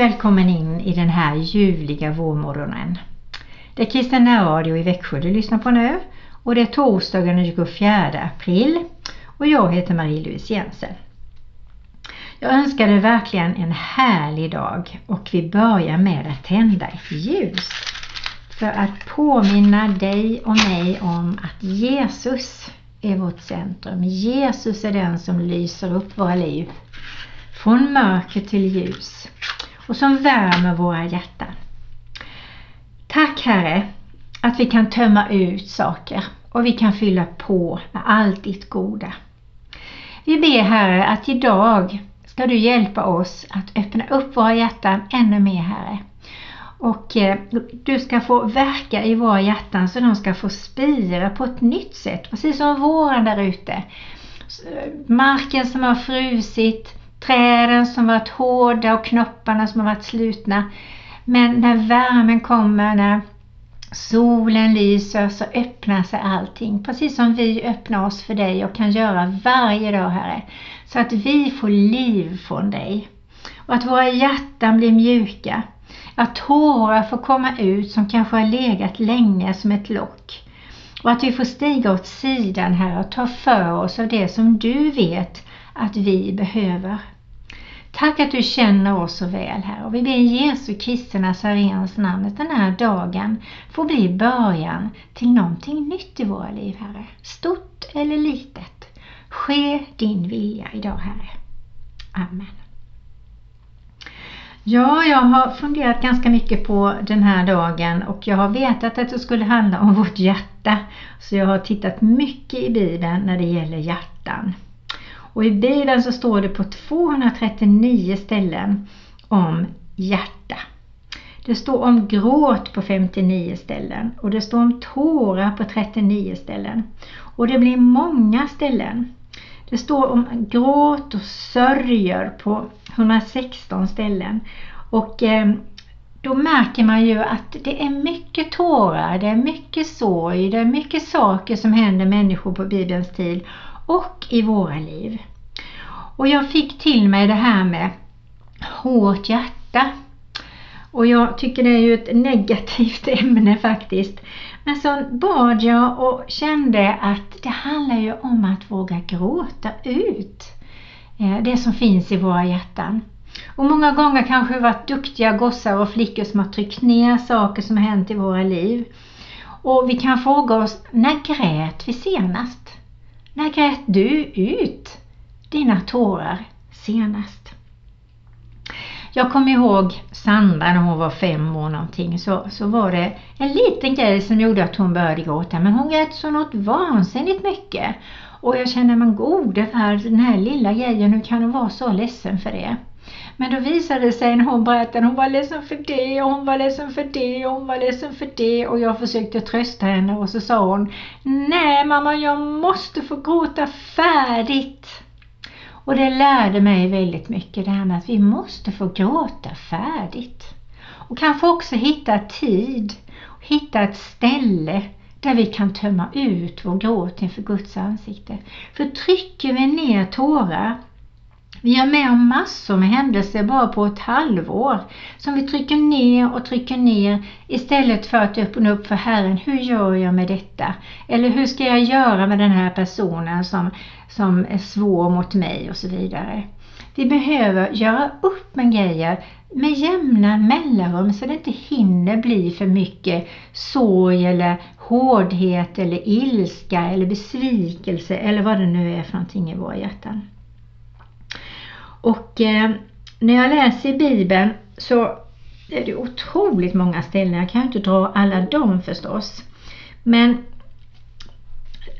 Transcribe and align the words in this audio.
Välkommen 0.00 0.48
in 0.48 0.80
i 0.80 0.94
den 0.94 1.08
här 1.08 1.36
ljuvliga 1.36 2.12
vårmorgonen. 2.12 2.98
Det 3.74 3.82
är 3.82 3.90
kristen 3.90 4.44
Radio 4.44 4.76
i 4.76 4.82
Växjö 4.82 5.20
du 5.20 5.30
lyssnar 5.30 5.58
på 5.58 5.70
nu 5.70 6.00
och 6.42 6.54
det 6.54 6.60
är 6.60 6.66
torsdagen 6.66 7.36
den 7.36 7.46
24 7.46 8.20
april 8.20 8.84
och 9.24 9.46
jag 9.46 9.74
heter 9.74 9.94
Marie-Louise 9.94 10.52
Jensen. 10.52 10.94
Jag 12.38 12.52
önskar 12.52 12.86
dig 12.86 12.98
verkligen 12.98 13.56
en 13.56 13.72
härlig 13.72 14.50
dag 14.50 15.00
och 15.06 15.28
vi 15.32 15.48
börjar 15.48 15.98
med 15.98 16.26
att 16.26 16.44
tända 16.44 16.86
ett 16.86 17.12
ljus 17.12 17.68
för 18.58 18.66
att 18.66 19.06
påminna 19.06 19.88
dig 19.88 20.42
och 20.44 20.56
mig 20.56 21.00
om 21.00 21.38
att 21.42 21.62
Jesus 21.62 22.70
är 23.00 23.16
vårt 23.16 23.40
centrum. 23.40 24.04
Jesus 24.04 24.84
är 24.84 24.92
den 24.92 25.18
som 25.18 25.40
lyser 25.40 25.94
upp 25.94 26.18
våra 26.18 26.34
liv 26.34 26.68
från 27.62 27.92
mörker 27.92 28.40
till 28.40 28.66
ljus 28.66 29.28
och 29.90 29.96
som 29.96 30.16
värmer 30.16 30.74
våra 30.74 31.04
hjärtan. 31.04 31.52
Tack 33.06 33.40
Herre 33.40 33.88
att 34.40 34.60
vi 34.60 34.66
kan 34.66 34.90
tömma 34.90 35.28
ut 35.28 35.68
saker 35.68 36.24
och 36.50 36.66
vi 36.66 36.72
kan 36.72 36.92
fylla 36.92 37.24
på 37.24 37.80
med 37.92 38.02
allt 38.06 38.44
ditt 38.44 38.70
goda. 38.70 39.12
Vi 40.24 40.40
ber 40.40 40.62
Herre 40.62 41.06
att 41.06 41.28
idag 41.28 41.98
ska 42.24 42.46
du 42.46 42.56
hjälpa 42.56 43.04
oss 43.04 43.46
att 43.50 43.78
öppna 43.78 44.04
upp 44.08 44.36
våra 44.36 44.54
hjärtan 44.54 45.00
ännu 45.12 45.40
mer 45.40 45.62
Herre. 45.62 45.98
Och 46.78 47.16
eh, 47.16 47.38
du 47.72 47.98
ska 47.98 48.20
få 48.20 48.46
verka 48.46 49.04
i 49.04 49.14
våra 49.14 49.40
hjärtan 49.40 49.88
så 49.88 50.00
de 50.00 50.16
ska 50.16 50.34
få 50.34 50.48
spira 50.48 51.30
på 51.30 51.44
ett 51.44 51.60
nytt 51.60 51.94
sätt, 51.94 52.30
precis 52.30 52.56
som 52.56 52.80
våren 52.80 53.24
där 53.24 53.42
ute. 53.42 53.82
Marken 55.06 55.66
som 55.66 55.82
har 55.82 55.94
frusit, 55.94 56.99
träden 57.20 57.86
som 57.86 58.06
varit 58.06 58.28
hårda 58.28 58.94
och 58.94 59.04
knopparna 59.04 59.66
som 59.66 59.80
har 59.80 59.94
varit 59.94 60.04
slutna. 60.04 60.70
Men 61.24 61.60
när 61.60 61.76
värmen 61.76 62.40
kommer, 62.40 62.94
när 62.94 63.20
solen 63.92 64.74
lyser 64.74 65.28
så 65.28 65.44
öppnar 65.54 66.02
sig 66.02 66.20
allting. 66.24 66.82
Precis 66.82 67.16
som 67.16 67.34
vi 67.34 67.62
öppnar 67.62 68.06
oss 68.06 68.22
för 68.22 68.34
dig 68.34 68.64
och 68.64 68.74
kan 68.74 68.90
göra 68.90 69.38
varje 69.44 69.92
dag 69.92 70.08
Herre. 70.08 70.42
Så 70.86 70.98
att 70.98 71.12
vi 71.12 71.50
får 71.50 71.68
liv 71.68 72.36
från 72.36 72.70
dig. 72.70 73.08
Och 73.66 73.74
att 73.74 73.86
våra 73.86 74.08
hjärtan 74.08 74.76
blir 74.76 74.92
mjuka. 74.92 75.62
Att 76.14 76.34
tårar 76.34 77.02
får 77.02 77.18
komma 77.18 77.58
ut 77.58 77.90
som 77.90 78.08
kanske 78.08 78.36
har 78.36 78.46
legat 78.46 78.98
länge 78.98 79.54
som 79.54 79.72
ett 79.72 79.90
lock. 79.90 80.42
Och 81.02 81.10
att 81.10 81.24
vi 81.24 81.32
får 81.32 81.44
stiga 81.44 81.92
åt 81.92 82.06
sidan 82.06 82.74
här 82.74 83.00
och 83.00 83.10
ta 83.10 83.26
för 83.26 83.72
oss 83.72 83.98
av 83.98 84.08
det 84.08 84.28
som 84.28 84.58
du 84.58 84.90
vet 84.90 85.46
att 85.80 85.96
vi 85.96 86.32
behöver. 86.32 86.98
Tack 87.92 88.20
att 88.20 88.30
du 88.30 88.42
känner 88.42 88.96
oss 89.02 89.16
så 89.16 89.26
väl 89.26 89.62
här 89.62 89.84
och 89.84 89.94
vi 89.94 90.02
ber 90.02 90.10
Jesu 90.10 90.74
Kristi 90.74 91.18
Nazarens 91.18 91.96
namn 91.96 92.26
att 92.26 92.36
den 92.36 92.50
här 92.50 92.70
dagen 92.70 93.42
får 93.70 93.84
bli 93.84 94.08
början 94.08 94.90
till 95.14 95.30
någonting 95.32 95.88
nytt 95.88 96.20
i 96.20 96.24
våra 96.24 96.50
liv 96.50 96.76
Herre. 96.80 97.04
Stort 97.22 97.84
eller 97.94 98.18
litet. 98.18 98.98
Ske 99.28 99.80
din 99.96 100.28
vilja 100.28 100.66
idag 100.72 100.96
Herre. 100.96 101.30
Amen. 102.12 102.46
Ja, 104.64 105.04
jag 105.04 105.18
har 105.18 105.50
funderat 105.50 106.02
ganska 106.02 106.28
mycket 106.28 106.66
på 106.66 106.94
den 107.02 107.22
här 107.22 107.46
dagen 107.46 108.02
och 108.02 108.26
jag 108.26 108.36
har 108.36 108.48
vetat 108.48 108.98
att 108.98 109.10
det 109.10 109.18
skulle 109.18 109.44
handla 109.44 109.80
om 109.80 109.94
vårt 109.94 110.18
hjärta. 110.18 110.78
Så 111.20 111.36
jag 111.36 111.46
har 111.46 111.58
tittat 111.58 112.00
mycket 112.00 112.60
i 112.60 112.70
Bibeln 112.70 113.22
när 113.22 113.38
det 113.38 113.44
gäller 113.44 113.78
hjärtan. 113.78 114.54
Och 115.32 115.44
i 115.44 115.50
Bibeln 115.50 116.02
så 116.02 116.12
står 116.12 116.40
det 116.40 116.48
på 116.48 116.64
239 116.64 118.16
ställen 118.16 118.88
om 119.28 119.66
hjärta. 119.96 120.56
Det 121.44 121.54
står 121.54 121.84
om 121.84 122.08
gråt 122.08 122.72
på 122.72 122.82
59 122.82 123.56
ställen 123.56 124.10
och 124.22 124.30
det 124.30 124.40
står 124.40 124.58
om 124.58 124.80
tårar 124.80 125.50
på 125.50 125.64
39 125.64 126.36
ställen. 126.36 126.82
Och 127.36 127.48
det 127.48 127.58
blir 127.58 127.76
många 127.76 128.48
ställen. 128.48 129.14
Det 129.70 129.78
står 129.78 130.06
om 130.06 130.26
gråt 130.50 131.14
och 131.14 131.20
sörjer 131.22 132.28
på 132.42 132.64
116 132.94 133.88
ställen. 133.88 134.40
Och 134.90 135.22
eh, 135.22 135.52
då 136.20 136.34
märker 136.34 136.84
man 136.84 137.06
ju 137.06 137.18
att 137.18 137.56
det 137.64 137.82
är 137.82 137.90
mycket 137.90 138.52
tårar, 138.52 139.18
det 139.18 139.26
är 139.26 139.36
mycket 139.36 139.86
sorg, 139.86 140.50
det 140.50 140.58
är 140.58 140.64
mycket 140.64 141.02
saker 141.02 141.56
som 141.56 141.72
händer 141.72 142.06
människor 142.06 142.52
på 142.52 142.64
Bibelns 142.64 143.10
tid 143.10 143.44
och 143.90 144.26
i 144.28 144.42
våra 144.42 144.74
liv. 144.74 145.22
Och 146.16 146.28
jag 146.28 146.50
fick 146.50 146.78
till 146.78 147.08
mig 147.08 147.26
det 147.26 147.34
här 147.34 147.64
med 147.64 147.90
hårt 148.60 149.28
hjärta. 149.28 149.90
Och 150.90 151.06
jag 151.06 151.38
tycker 151.38 151.62
det 151.62 151.70
är 151.70 151.78
ju 151.78 151.94
ett 151.94 152.16
negativt 152.16 153.08
ämne 153.20 153.56
faktiskt. 153.56 154.20
Men 154.64 154.76
så 154.76 155.04
bad 155.10 155.62
jag 155.62 155.98
och 155.98 156.24
kände 156.28 156.94
att 156.94 157.42
det 157.42 157.48
handlar 157.48 157.96
ju 157.96 158.12
om 158.12 158.44
att 158.44 158.70
våga 158.70 159.00
gråta 159.06 159.70
ut 159.84 160.44
eh, 161.18 161.42
det 161.42 161.56
som 161.56 161.72
finns 161.72 162.12
i 162.12 162.16
våra 162.16 162.44
hjärtan. 162.44 163.00
Och 163.56 163.64
många 163.64 163.92
gånger 163.92 164.22
kanske 164.22 164.54
vi 164.54 164.60
varit 164.60 164.88
duktiga 164.88 165.32
gossar 165.32 165.76
och 165.76 165.90
flickor 165.90 166.24
som 166.24 166.40
har 166.40 166.46
tryckt 166.46 166.82
ner 166.82 167.18
saker 167.18 167.62
som 167.62 167.76
har 167.76 167.84
hänt 167.84 168.10
i 168.10 168.14
våra 168.14 168.42
liv. 168.42 168.84
Och 169.62 169.90
vi 169.90 169.98
kan 169.98 170.18
fråga 170.18 170.56
oss, 170.56 170.82
när 170.90 171.14
grät 171.24 171.88
vi 171.88 171.92
senast? 171.92 172.79
När 173.34 173.50
grät 173.50 173.80
du 173.86 174.24
ut 174.24 174.98
dina 175.48 175.80
tårar 175.80 176.38
senast? 176.72 177.54
Jag 179.12 179.32
kommer 179.32 179.52
ihåg 179.52 180.02
Sandra 180.12 180.72
när 180.72 180.80
hon 180.80 180.98
var 180.98 181.10
fem 181.10 181.56
år 181.56 181.68
någonting 181.68 182.18
så, 182.18 182.46
så 182.50 182.66
var 182.66 182.92
det 182.92 183.12
en 183.38 183.52
liten 183.52 183.94
grej 183.94 184.20
som 184.20 184.40
gjorde 184.40 184.64
att 184.64 184.76
hon 184.76 184.92
började 184.92 185.22
gråta 185.22 185.58
men 185.60 185.72
hon 185.72 185.90
grät 185.90 186.14
så 186.14 186.30
något 186.30 186.54
vansinnigt 186.54 187.44
mycket. 187.44 187.94
Och 188.40 188.56
jag 188.56 188.68
känner 188.68 188.96
men 188.96 189.16
gode 189.16 189.66
för 189.66 190.10
den 190.10 190.20
här 190.20 190.38
lilla 190.38 190.72
grejen, 190.72 191.12
hur 191.12 191.20
kan 191.20 191.42
hon 191.42 191.52
vara 191.52 191.70
så 191.70 191.92
ledsen 191.92 192.38
för 192.38 192.50
det? 192.50 192.76
Men 193.40 193.50
då 193.50 193.60
visade 193.60 194.06
det 194.06 194.12
sig 194.12 194.36
när 194.36 194.44
hon 194.44 194.64
berättade, 194.64 195.06
hon 195.06 195.14
var 195.14 195.28
ledsen 195.28 195.62
för 195.62 195.76
det 195.86 196.22
och 196.22 196.30
hon 196.30 196.44
var 196.44 196.58
ledsen 196.58 196.90
för 196.90 197.04
det 197.04 197.46
och 197.46 197.52
hon 197.52 197.66
var 197.66 197.78
ledsen 197.78 198.14
för 198.14 198.30
det 198.36 198.66
och 198.66 198.78
jag 198.78 198.98
försökte 198.98 199.40
trösta 199.40 199.86
henne 199.86 200.16
och 200.16 200.30
så 200.30 200.40
sa 200.40 200.66
hon 200.66 200.92
Nej 201.22 201.84
mamma, 201.84 202.16
jag 202.16 202.40
måste 202.40 203.02
få 203.02 203.16
gråta 203.16 203.66
färdigt. 203.66 204.86
Och 205.84 205.96
det 205.96 206.08
lärde 206.08 206.60
mig 206.60 206.86
väldigt 206.86 207.28
mycket 207.28 207.64
det 207.64 207.70
här 207.70 207.84
med 207.84 207.98
att 207.98 208.08
vi 208.08 208.18
måste 208.18 208.72
få 208.72 208.88
gråta 208.88 209.54
färdigt. 209.54 210.54
Och 211.08 211.18
kanske 211.18 211.46
också 211.46 211.76
hitta 211.76 212.18
tid, 212.18 212.92
hitta 213.40 213.80
ett 213.82 213.96
ställe 213.96 214.82
där 215.20 215.34
vi 215.34 215.46
kan 215.46 215.72
tömma 215.74 216.06
ut 216.12 216.64
vår 216.64 216.76
gråt 216.76 217.22
inför 217.22 217.42
Guds 217.42 217.76
ansikte. 217.76 218.38
För 218.72 218.84
trycker 218.84 219.52
vi 219.52 219.66
ner 219.66 220.04
tårar 220.04 220.76
vi 221.62 221.76
är 221.76 221.86
med 221.86 222.10
om 222.10 222.28
massor 222.28 222.76
med 222.76 222.88
händelser 222.88 223.42
bara 223.42 223.68
på 223.68 223.86
ett 223.86 223.98
halvår 223.98 224.80
som 225.18 225.34
vi 225.34 225.42
trycker 225.42 225.76
ner 225.76 226.34
och 226.34 226.44
trycker 226.44 226.76
ner 226.76 227.18
istället 227.48 228.06
för 228.06 228.18
att 228.18 228.38
öppna 228.38 228.70
upp 228.70 228.86
för 228.86 228.94
Herren. 228.94 229.36
Hur 229.36 229.56
gör 229.56 229.94
jag 229.94 230.14
med 230.14 230.28
detta? 230.28 230.74
Eller 231.08 231.30
hur 231.30 231.46
ska 231.46 231.64
jag 231.64 231.80
göra 231.80 232.26
med 232.26 232.38
den 232.38 232.50
här 232.50 232.70
personen 232.70 233.44
som, 233.44 233.70
som 234.08 234.46
är 234.50 234.58
svår 234.58 235.10
mot 235.10 235.34
mig 235.34 235.70
och 235.70 235.76
så 235.76 235.88
vidare. 235.88 236.42
Vi 236.94 237.06
behöver 237.06 237.70
göra 237.70 238.10
upp 238.22 238.56
med 238.56 238.72
grejer 238.72 239.18
med 239.54 239.72
jämna 239.72 240.36
mellanrum 240.36 241.12
så 241.12 241.26
det 241.26 241.32
inte 241.32 241.50
hinner 241.50 242.16
bli 242.16 242.50
för 242.50 242.66
mycket 242.66 243.26
sorg 243.52 244.26
eller 244.26 244.56
hårdhet 244.76 245.78
eller 245.78 246.08
ilska 246.08 246.80
eller 246.80 247.06
besvikelse 247.06 248.16
eller 248.16 248.42
vad 248.42 248.58
det 248.58 248.66
nu 248.66 248.94
är 248.94 249.02
för 249.02 249.12
någonting 249.12 249.50
i 249.50 249.54
våra 249.54 249.76
hjärtan. 249.76 250.22
Och 252.00 252.40
eh, 252.40 252.70
när 253.18 253.34
jag 253.34 253.50
läser 253.50 253.88
i 253.88 253.98
Bibeln 253.98 254.50
så 254.76 255.18
är 255.70 255.84
det 255.86 255.96
otroligt 255.96 256.74
många 256.74 257.02
ställen. 257.02 257.34
Jag 257.34 257.50
kan 257.50 257.62
inte 257.62 257.78
dra 257.78 258.12
alla 258.14 258.40
dem 258.40 258.82
förstås. 258.82 259.44
Men 260.02 260.44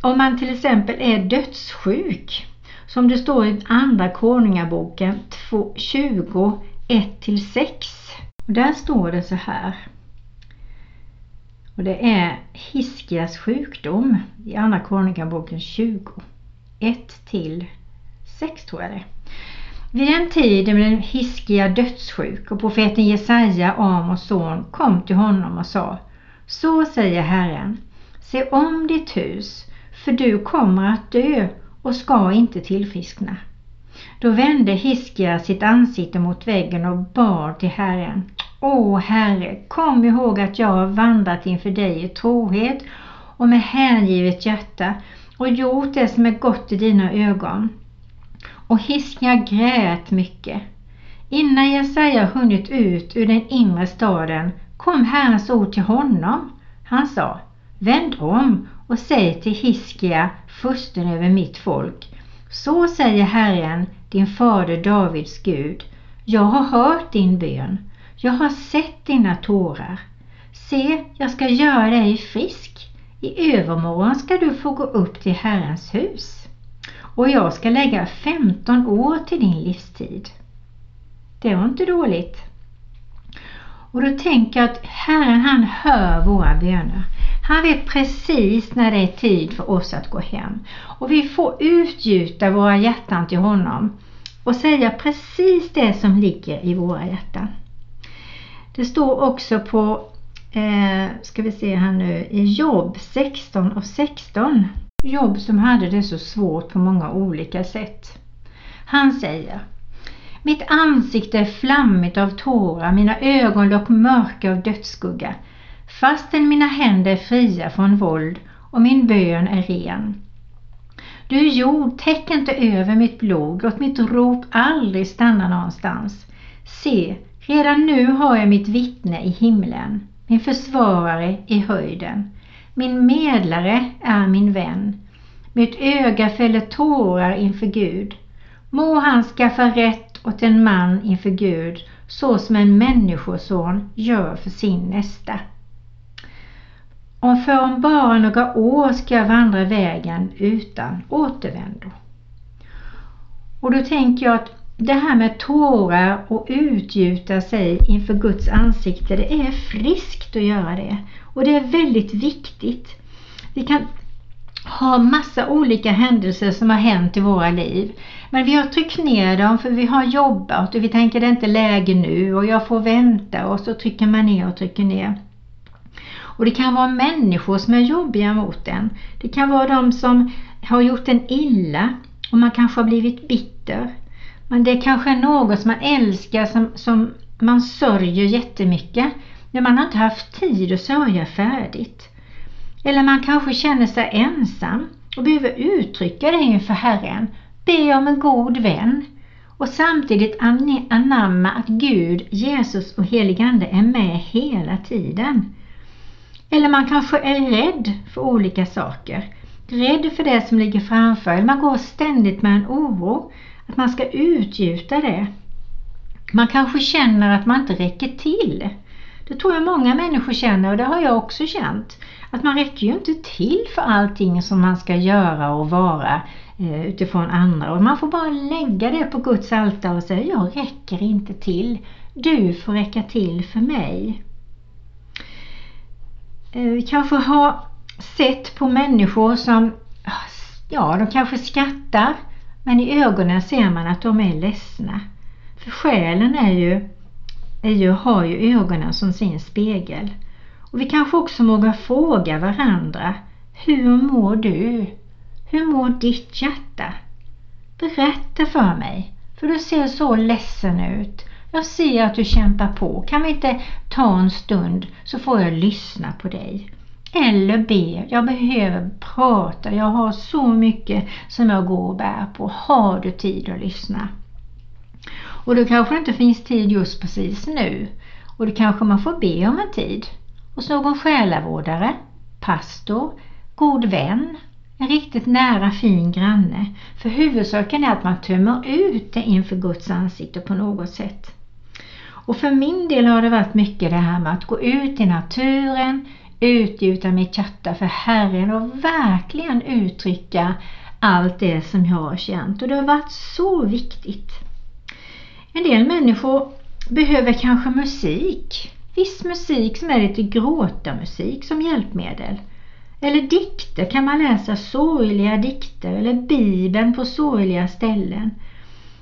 om 0.01 0.19
man 0.19 0.39
till 0.39 0.55
exempel 0.55 0.97
är 0.99 1.25
dödssjuk, 1.25 2.47
som 2.87 3.09
det 3.09 3.19
står 3.19 3.47
i 3.47 3.61
Andra 3.69 4.09
Konungaboken 4.09 5.19
20, 5.77 6.61
1-6. 6.89 7.67
Där 8.47 8.73
står 8.73 9.13
det 9.13 9.23
så 9.23 9.35
här. 9.35 9.77
Och 11.77 11.85
det 11.85 12.11
är 12.11 12.39
Hiskias 12.53 13.39
sjukdom 13.39 14.17
i 14.47 14.57
Andra 14.57 14.81
Konungaboken 14.81 15.61
20, 15.61 16.13
1-6 16.81 17.67
tror 18.69 18.83
jag 18.83 18.91
det 18.91 18.97
är. 18.97 19.20
Vid 19.93 20.09
den 20.09 20.31
tiden 20.31 20.77
blev 20.77 20.99
Hiskia 20.99 21.69
dödssjuk 21.69 22.51
och 22.51 22.61
profeten 22.61 23.07
Jesaja, 23.07 23.73
Amos 23.73 24.27
son, 24.27 24.65
kom 24.71 25.03
till 25.03 25.17
honom 25.17 25.59
och 25.59 25.67
sa 25.67 25.99
Så 26.47 26.85
säger 26.85 27.23
Herren, 27.23 27.79
se 28.21 28.45
om 28.45 28.87
ditt 28.87 29.17
hus, 29.17 29.65
för 30.05 30.13
du 30.13 30.39
kommer 30.39 30.93
att 30.93 31.11
dö 31.11 31.49
och 31.83 31.95
ska 31.95 32.33
inte 32.33 32.61
tillfriskna. 32.61 33.37
Då 34.21 34.31
vände 34.31 34.73
Hiskia 34.73 35.39
sitt 35.39 35.63
ansikte 35.63 36.19
mot 36.19 36.47
väggen 36.47 36.85
och 36.85 36.97
bad 36.97 37.59
till 37.59 37.69
Herren. 37.69 38.31
Åh 38.61 38.99
Herre, 38.99 39.59
kom 39.69 40.05
ihåg 40.05 40.41
att 40.41 40.59
jag 40.59 40.69
har 40.69 40.87
vandrat 40.87 41.47
inför 41.47 41.71
dig 41.71 42.05
i 42.05 42.09
trohet 42.09 42.83
och 43.37 43.49
med 43.49 43.63
hängivet 43.63 44.47
hjärta 44.47 44.95
och 45.37 45.49
gjort 45.49 45.95
det 45.95 46.09
som 46.09 46.27
är 46.27 46.39
gott 46.39 46.73
i 46.73 46.77
dina 46.77 47.13
ögon. 47.13 47.69
Och 48.71 48.79
Hiskia 48.79 49.35
grät 49.37 50.11
mycket. 50.11 50.63
Innan 51.29 51.71
Jesaja 51.71 52.25
hunnit 52.25 52.71
ut 52.71 53.17
ur 53.17 53.27
den 53.27 53.49
inre 53.49 53.87
staden 53.87 54.51
kom 54.77 55.05
Herrens 55.05 55.51
ord 55.51 55.73
till 55.73 55.83
honom. 55.83 56.53
Han 56.85 57.07
sa, 57.07 57.41
vänd 57.79 58.17
om 58.19 58.69
och 58.87 58.99
säg 58.99 59.41
till 59.41 59.55
Hiskia, 59.55 60.31
fursten 60.49 61.09
över 61.09 61.29
mitt 61.29 61.59
folk. 61.59 62.09
Så 62.51 62.89
säger 62.89 63.25
Herren, 63.25 63.87
din 64.09 64.27
fader 64.27 64.83
Davids 64.83 65.43
Gud. 65.43 65.85
Jag 66.25 66.45
har 66.45 66.65
hört 66.65 67.13
din 67.13 67.39
bön. 67.39 67.91
Jag 68.17 68.33
har 68.33 68.49
sett 68.49 69.07
dina 69.07 69.37
tårar. 69.37 70.01
Se, 70.53 71.05
jag 71.15 71.31
ska 71.31 71.49
göra 71.49 71.91
dig 71.91 72.17
frisk. 72.17 72.89
I 73.21 73.57
övermorgon 73.57 74.15
ska 74.15 74.37
du 74.37 74.55
få 74.55 74.71
gå 74.71 74.85
upp 74.85 75.21
till 75.21 75.33
Herrens 75.33 75.95
hus. 75.95 76.40
Och 77.15 77.31
jag 77.31 77.53
ska 77.53 77.71
lägga 77.71 78.07
15 78.07 78.87
år 78.87 79.19
till 79.27 79.41
din 79.41 79.63
livstid. 79.63 80.29
Det 81.43 81.55
var 81.55 81.65
inte 81.65 81.85
dåligt. 81.85 82.37
Och 83.93 84.03
då 84.03 84.19
tänker 84.19 84.61
jag 84.61 84.71
att 84.71 84.87
Herren 84.87 85.41
han 85.41 85.63
hör 85.63 86.25
våra 86.25 86.55
böner. 86.55 87.05
Han 87.49 87.63
vet 87.63 87.87
precis 87.87 88.75
när 88.75 88.91
det 88.91 88.97
är 88.97 89.07
tid 89.07 89.53
för 89.53 89.71
oss 89.71 89.95
att 89.95 90.11
gå 90.11 90.19
hem. 90.19 90.59
Och 90.99 91.11
vi 91.11 91.29
får 91.29 91.57
utgjuta 91.61 92.51
våra 92.51 92.77
hjärtan 92.77 93.27
till 93.27 93.39
honom 93.39 93.93
och 94.45 94.57
säga 94.57 94.91
precis 94.91 95.71
det 95.73 95.93
som 95.93 96.17
ligger 96.17 96.65
i 96.65 96.75
våra 96.75 97.07
hjärtan. 97.07 97.49
Det 98.75 98.85
står 98.85 99.21
också 99.23 99.61
på, 99.61 100.05
eh, 100.53 101.11
ska 101.23 101.43
vi 101.43 101.53
se 101.53 101.77
här 101.77 101.93
nu, 101.93 102.27
i 102.31 102.45
Jobb 102.45 102.97
16 103.01 103.73
och 103.73 103.85
16. 103.85 104.69
Jobb 105.03 105.39
som 105.39 105.59
hade 105.59 105.91
det 105.91 106.03
så 106.03 106.19
svårt 106.19 106.73
på 106.73 106.79
många 106.79 107.11
olika 107.11 107.65
sätt. 107.65 108.19
Han 108.85 109.13
säger 109.13 109.61
mitt 110.43 110.63
ansikte 110.69 111.39
är 111.39 111.45
flammigt 111.45 112.17
av 112.17 112.31
tårar, 112.31 112.93
mina 112.93 113.19
ögonlock 113.21 113.89
mörka 113.89 114.51
av 114.51 114.63
dödsskugga. 114.63 115.35
Fastän 116.01 116.49
mina 116.49 116.67
händer 116.67 117.11
är 117.11 117.17
fria 117.17 117.71
från 117.71 117.97
våld 117.97 118.39
och 118.71 118.83
min 118.83 119.07
bön 119.07 119.49
är 119.49 119.63
ren. 119.63 120.15
Du 121.29 121.49
jord, 121.49 121.99
täck 121.99 122.31
inte 122.31 122.53
över 122.53 122.97
mitt 122.97 123.19
blod, 123.19 123.63
låt 123.63 123.81
mitt 123.81 123.99
rop 123.99 124.45
aldrig 124.51 125.07
stanna 125.07 125.49
någonstans. 125.49 126.27
Se, 126.83 127.17
redan 127.41 127.87
nu 127.87 128.07
har 128.07 128.37
jag 128.37 128.49
mitt 128.49 128.69
vittne 128.69 129.25
i 129.25 129.29
himlen, 129.29 130.09
min 130.27 130.41
försvarare 130.41 131.37
i 131.47 131.59
höjden. 131.59 132.31
Min 132.75 133.07
medlare 133.07 133.91
är 134.03 134.27
min 134.27 134.53
vän. 134.53 135.01
Mitt 135.53 135.77
öga 135.81 136.29
fäller 136.29 136.61
tårar 136.61 137.37
inför 137.37 137.67
Gud. 137.67 138.15
Må 138.71 138.95
han 138.95 139.23
skaffa 139.23 139.71
rätt 139.71 140.27
åt 140.27 140.43
en 140.43 140.65
man 140.65 141.03
inför 141.03 141.31
Gud 141.31 141.79
så 142.09 142.39
som 142.39 142.57
en 142.57 142.79
människoson 142.79 143.91
gör 143.95 144.37
för 144.37 144.51
sin 144.51 144.91
nästa. 144.91 145.41
Och 147.21 147.45
för 147.45 147.61
om 147.63 147.81
bara 147.81 148.19
några 148.19 148.57
år 148.57 148.93
ska 148.93 149.15
jag 149.15 149.29
vandra 149.29 149.65
vägen 149.65 150.33
utan 150.37 151.03
återvändo. 151.09 151.91
Och 153.61 153.71
då 153.71 153.85
tänker 153.85 154.27
jag 154.27 154.35
att 154.35 154.51
det 154.77 154.93
här 154.93 155.17
med 155.17 155.39
tårar 155.39 156.25
och 156.29 156.47
utgjuta 156.49 157.41
sig 157.41 157.79
inför 157.89 158.15
Guds 158.15 158.49
ansikte, 158.49 159.17
det 159.17 159.33
är 159.33 159.51
friskt 159.51 160.37
att 160.37 160.43
göra 160.43 160.77
det. 160.77 160.97
Och 161.35 161.45
det 161.45 161.55
är 161.55 161.61
väldigt 161.61 162.15
viktigt. 162.15 162.89
Vi 163.55 163.67
kan 163.67 163.83
ha 164.65 164.99
massa 164.99 165.49
olika 165.49 165.93
händelser 165.93 166.51
som 166.51 166.71
har 166.71 166.77
hänt 166.77 167.17
i 167.17 167.21
våra 167.21 167.51
liv. 167.51 167.93
Men 168.31 168.45
vi 168.45 168.55
har 168.55 168.65
tryckt 168.65 168.99
ner 168.99 169.39
dem 169.39 169.59
för 169.59 169.71
vi 169.71 169.87
har 169.87 170.05
jobbat 170.05 170.75
och 170.75 170.85
vi 170.85 170.89
tänker 170.89 171.21
det 171.21 171.27
är 171.27 171.31
inte 171.31 171.47
läge 171.47 171.95
nu 171.95 172.35
och 172.35 172.47
jag 172.47 172.67
får 172.67 172.81
vänta 172.81 173.47
och 173.47 173.61
så 173.61 173.75
trycker 173.75 174.07
man 174.07 174.27
ner 174.27 174.49
och 174.49 174.57
trycker 174.57 174.85
ner. 174.85 175.21
Och 176.41 176.45
det 176.45 176.51
kan 176.51 176.75
vara 176.75 176.87
människor 176.87 177.59
som 177.59 177.75
är 177.75 177.81
jobbiga 177.81 178.33
mot 178.33 178.69
en. 178.69 178.91
Det 179.21 179.29
kan 179.29 179.49
vara 179.49 179.67
de 179.67 179.93
som 179.93 180.31
har 180.63 180.81
gjort 180.81 181.09
en 181.09 181.33
illa 181.33 181.93
och 182.33 182.39
man 182.39 182.51
kanske 182.51 182.81
har 182.81 182.85
blivit 182.85 183.29
bitter. 183.29 183.89
Men 184.49 184.65
det 184.65 184.77
kanske 184.77 185.11
är 185.11 185.15
något 185.15 185.61
som 185.61 185.69
man 185.69 185.81
älskar 185.81 186.47
som, 186.47 186.69
som 186.75 187.11
man 187.39 187.61
sörjer 187.61 188.25
jättemycket. 188.25 189.13
Men 189.51 189.63
man 189.63 189.79
har 189.79 189.85
inte 189.85 189.99
haft 189.99 190.41
tid 190.41 190.73
att 190.73 190.81
sörja 190.81 191.27
färdigt. 191.27 192.09
Eller 192.85 193.03
man 193.03 193.21
kanske 193.21 193.55
känner 193.55 193.87
sig 193.87 194.09
ensam 194.13 194.89
och 195.17 195.25
behöver 195.25 195.53
uttrycka 195.57 196.31
det 196.31 196.43
inför 196.43 196.75
Herren. 196.75 197.29
Be 197.65 197.95
om 197.95 198.09
en 198.09 198.19
god 198.19 198.57
vän 198.57 199.07
och 199.59 199.69
samtidigt 199.69 200.37
anamma 200.91 201.51
att 201.51 201.67
Gud, 201.67 202.23
Jesus 202.31 202.93
och 202.99 203.05
heligande 203.05 203.67
är 203.67 203.83
med 203.83 204.19
hela 204.19 204.77
tiden. 204.77 205.55
Eller 206.51 206.69
man 206.69 206.89
kanske 206.89 207.19
är 207.19 207.51
rädd 207.51 207.93
för 208.15 208.21
olika 208.21 208.67
saker. 208.67 209.25
Rädd 209.69 210.13
för 210.17 210.25
det 210.25 210.49
som 210.49 210.59
ligger 210.59 210.81
framför. 210.81 211.31
Eller 211.31 211.47
man 211.47 211.59
går 211.59 211.77
ständigt 211.77 212.43
med 212.43 212.57
en 212.57 212.67
oro. 212.67 213.33
Att 213.67 213.77
man 213.77 213.89
ska 213.89 214.05
utgjuta 214.05 215.01
det. 215.01 215.27
Man 216.33 216.47
kanske 216.47 216.81
känner 216.81 217.37
att 217.37 217.47
man 217.47 217.61
inte 217.61 217.75
räcker 217.75 218.09
till. 218.09 218.69
Det 219.31 219.37
tror 219.37 219.55
jag 219.55 219.63
många 219.63 219.95
människor 219.95 220.33
känner 220.33 220.71
och 220.71 220.77
det 220.77 220.85
har 220.85 221.01
jag 221.01 221.17
också 221.17 221.47
känt. 221.47 221.99
Att 222.31 222.43
man 222.43 222.55
räcker 222.55 222.87
ju 222.87 222.93
inte 222.93 223.15
till 223.15 223.65
för 223.75 223.83
allting 223.83 224.43
som 224.43 224.61
man 224.61 224.77
ska 224.77 224.97
göra 224.97 225.51
och 225.51 225.71
vara 225.71 226.23
eh, 226.59 226.87
utifrån 226.87 227.31
andra. 227.31 227.73
Och 227.73 227.83
man 227.83 227.99
får 227.99 228.09
bara 228.09 228.29
lägga 228.29 228.91
det 228.91 229.05
på 229.05 229.19
Guds 229.19 229.53
altare 229.53 229.97
och 229.97 230.03
säga 230.03 230.23
jag 230.23 230.57
räcker 230.57 231.03
inte 231.03 231.35
till. 231.35 231.79
Du 232.15 232.55
får 232.55 232.73
räcka 232.73 233.03
till 233.03 233.45
för 233.45 233.61
mig. 233.61 234.23
Eh, 236.53 236.63
vi 236.63 236.83
kanske 236.83 237.17
har 237.17 237.61
sett 237.99 238.55
på 238.55 238.69
människor 238.69 239.37
som, 239.37 239.73
ja 240.69 240.97
de 240.97 241.07
kanske 241.07 241.39
skrattar 241.39 242.15
men 242.65 242.81
i 242.81 243.03
ögonen 243.03 243.43
ser 243.43 243.71
man 243.71 243.87
att 243.87 244.03
de 244.03 244.21
är 244.21 244.41
ledsna. 244.41 245.01
För 245.57 245.71
själen 245.71 246.35
är 246.35 246.53
ju, 246.53 246.89
är 247.63 247.71
ju, 247.71 247.91
har 247.91 248.25
ju 248.25 248.57
ögonen 248.57 248.93
som 248.93 249.13
sin 249.13 249.41
spegel. 249.41 250.11
Och 250.73 250.81
vi 250.81 250.85
kanske 250.85 251.17
också 251.17 251.45
vågar 251.45 251.73
fråga 251.73 252.39
varandra, 252.39 253.15
hur 253.53 254.03
mår 254.03 254.37
du? 254.37 254.87
Hur 255.51 255.67
mår 255.67 255.89
ditt 255.89 256.43
hjärta? 256.43 256.93
Berätta 257.79 258.47
för 258.47 258.77
mig, 258.77 259.13
för 259.41 259.47
du 259.47 259.59
ser 259.59 259.87
så 259.87 260.17
ledsen 260.17 260.81
ut. 260.81 261.25
Jag 261.53 261.67
ser 261.67 262.05
att 262.05 262.15
du 262.15 262.25
kämpar 262.25 262.69
på. 262.69 263.05
Kan 263.09 263.23
vi 263.23 263.31
inte 263.31 263.61
ta 263.89 264.19
en 264.19 264.31
stund 264.31 264.87
så 265.05 265.19
får 265.19 265.41
jag 265.41 265.53
lyssna 265.53 266.13
på 266.13 266.29
dig. 266.29 266.71
Eller 267.13 267.59
be. 267.59 268.07
Jag 268.09 268.27
behöver 268.27 268.91
prata. 269.01 269.75
Jag 269.75 269.85
har 269.85 270.13
så 270.13 270.47
mycket 270.47 271.09
som 271.29 271.51
jag 271.51 271.67
går 271.67 271.89
och 271.89 271.97
bär 271.97 272.27
på. 272.37 272.51
Har 272.55 273.01
du 273.01 273.11
tid 273.11 273.49
att 273.49 273.61
lyssna? 273.61 274.09
Och 275.45 275.57
då 275.57 275.65
kanske 275.65 275.95
det 275.95 275.99
inte 275.99 276.13
finns 276.13 276.45
tid 276.45 276.73
just 276.73 277.01
precis 277.01 277.47
nu. 277.47 277.89
Och 278.37 278.47
då 278.47 278.53
kanske 278.53 278.85
man 278.85 278.99
får 278.99 279.19
be 279.21 279.49
om 279.49 279.59
en 279.59 279.73
tid. 279.73 280.07
Hos 280.55 280.69
någon 280.69 280.99
själavårdare, 280.99 281.95
pastor, 282.41 283.13
god 283.55 283.85
vän, 283.85 284.37
en 284.79 284.89
riktigt 284.89 285.27
nära 285.27 285.71
fin 285.71 286.13
granne. 286.13 286.67
För 287.03 287.09
huvudsaken 287.09 287.85
är 287.85 287.93
att 287.93 288.05
man 288.05 288.21
tömmer 288.21 288.67
ut 288.67 289.13
det 289.13 289.23
inför 289.23 289.57
Guds 289.57 289.91
ansikte 289.91 290.41
på 290.41 290.55
något 290.55 290.91
sätt. 290.91 291.35
Och 292.09 292.37
för 292.37 292.51
min 292.51 292.89
del 292.89 293.07
har 293.07 293.23
det 293.23 293.29
varit 293.29 293.55
mycket 293.55 293.91
det 293.91 293.97
här 293.97 294.19
med 294.19 294.33
att 294.33 294.45
gå 294.45 294.61
ut 294.61 295.01
i 295.01 295.07
naturen, 295.07 296.07
utgjuta 296.41 297.09
mitt 297.13 297.39
hjärta 297.39 297.75
för 297.75 297.87
Herren 297.87 298.51
och 298.51 298.85
verkligen 298.85 299.63
uttrycka 299.63 300.55
allt 301.01 301.39
det 301.39 301.61
som 301.61 301.87
jag 301.87 301.97
har 301.97 302.17
känt. 302.17 302.63
Och 302.63 302.69
det 302.69 302.75
har 302.75 302.83
varit 302.83 303.13
så 303.13 303.65
viktigt. 303.65 304.50
En 305.53 305.63
del 305.63 305.87
människor 305.87 306.53
behöver 306.89 307.33
kanske 307.33 307.71
musik. 307.71 308.73
Viss 308.95 309.25
musik 309.25 309.77
som 309.77 309.91
är 309.91 310.09
lite 310.09 310.23
gråta-musik 310.23 311.45
som 311.45 311.63
hjälpmedel. 311.63 312.41
Eller 313.01 313.21
dikter 313.21 313.91
kan 313.91 314.05
man 314.05 314.19
läsa 314.19 314.57
sorgliga 314.57 315.37
dikter 315.37 315.93
eller 315.93 316.15
Bibeln 316.15 316.95
på 316.95 317.05
sorgliga 317.05 317.69
ställen. 317.69 318.31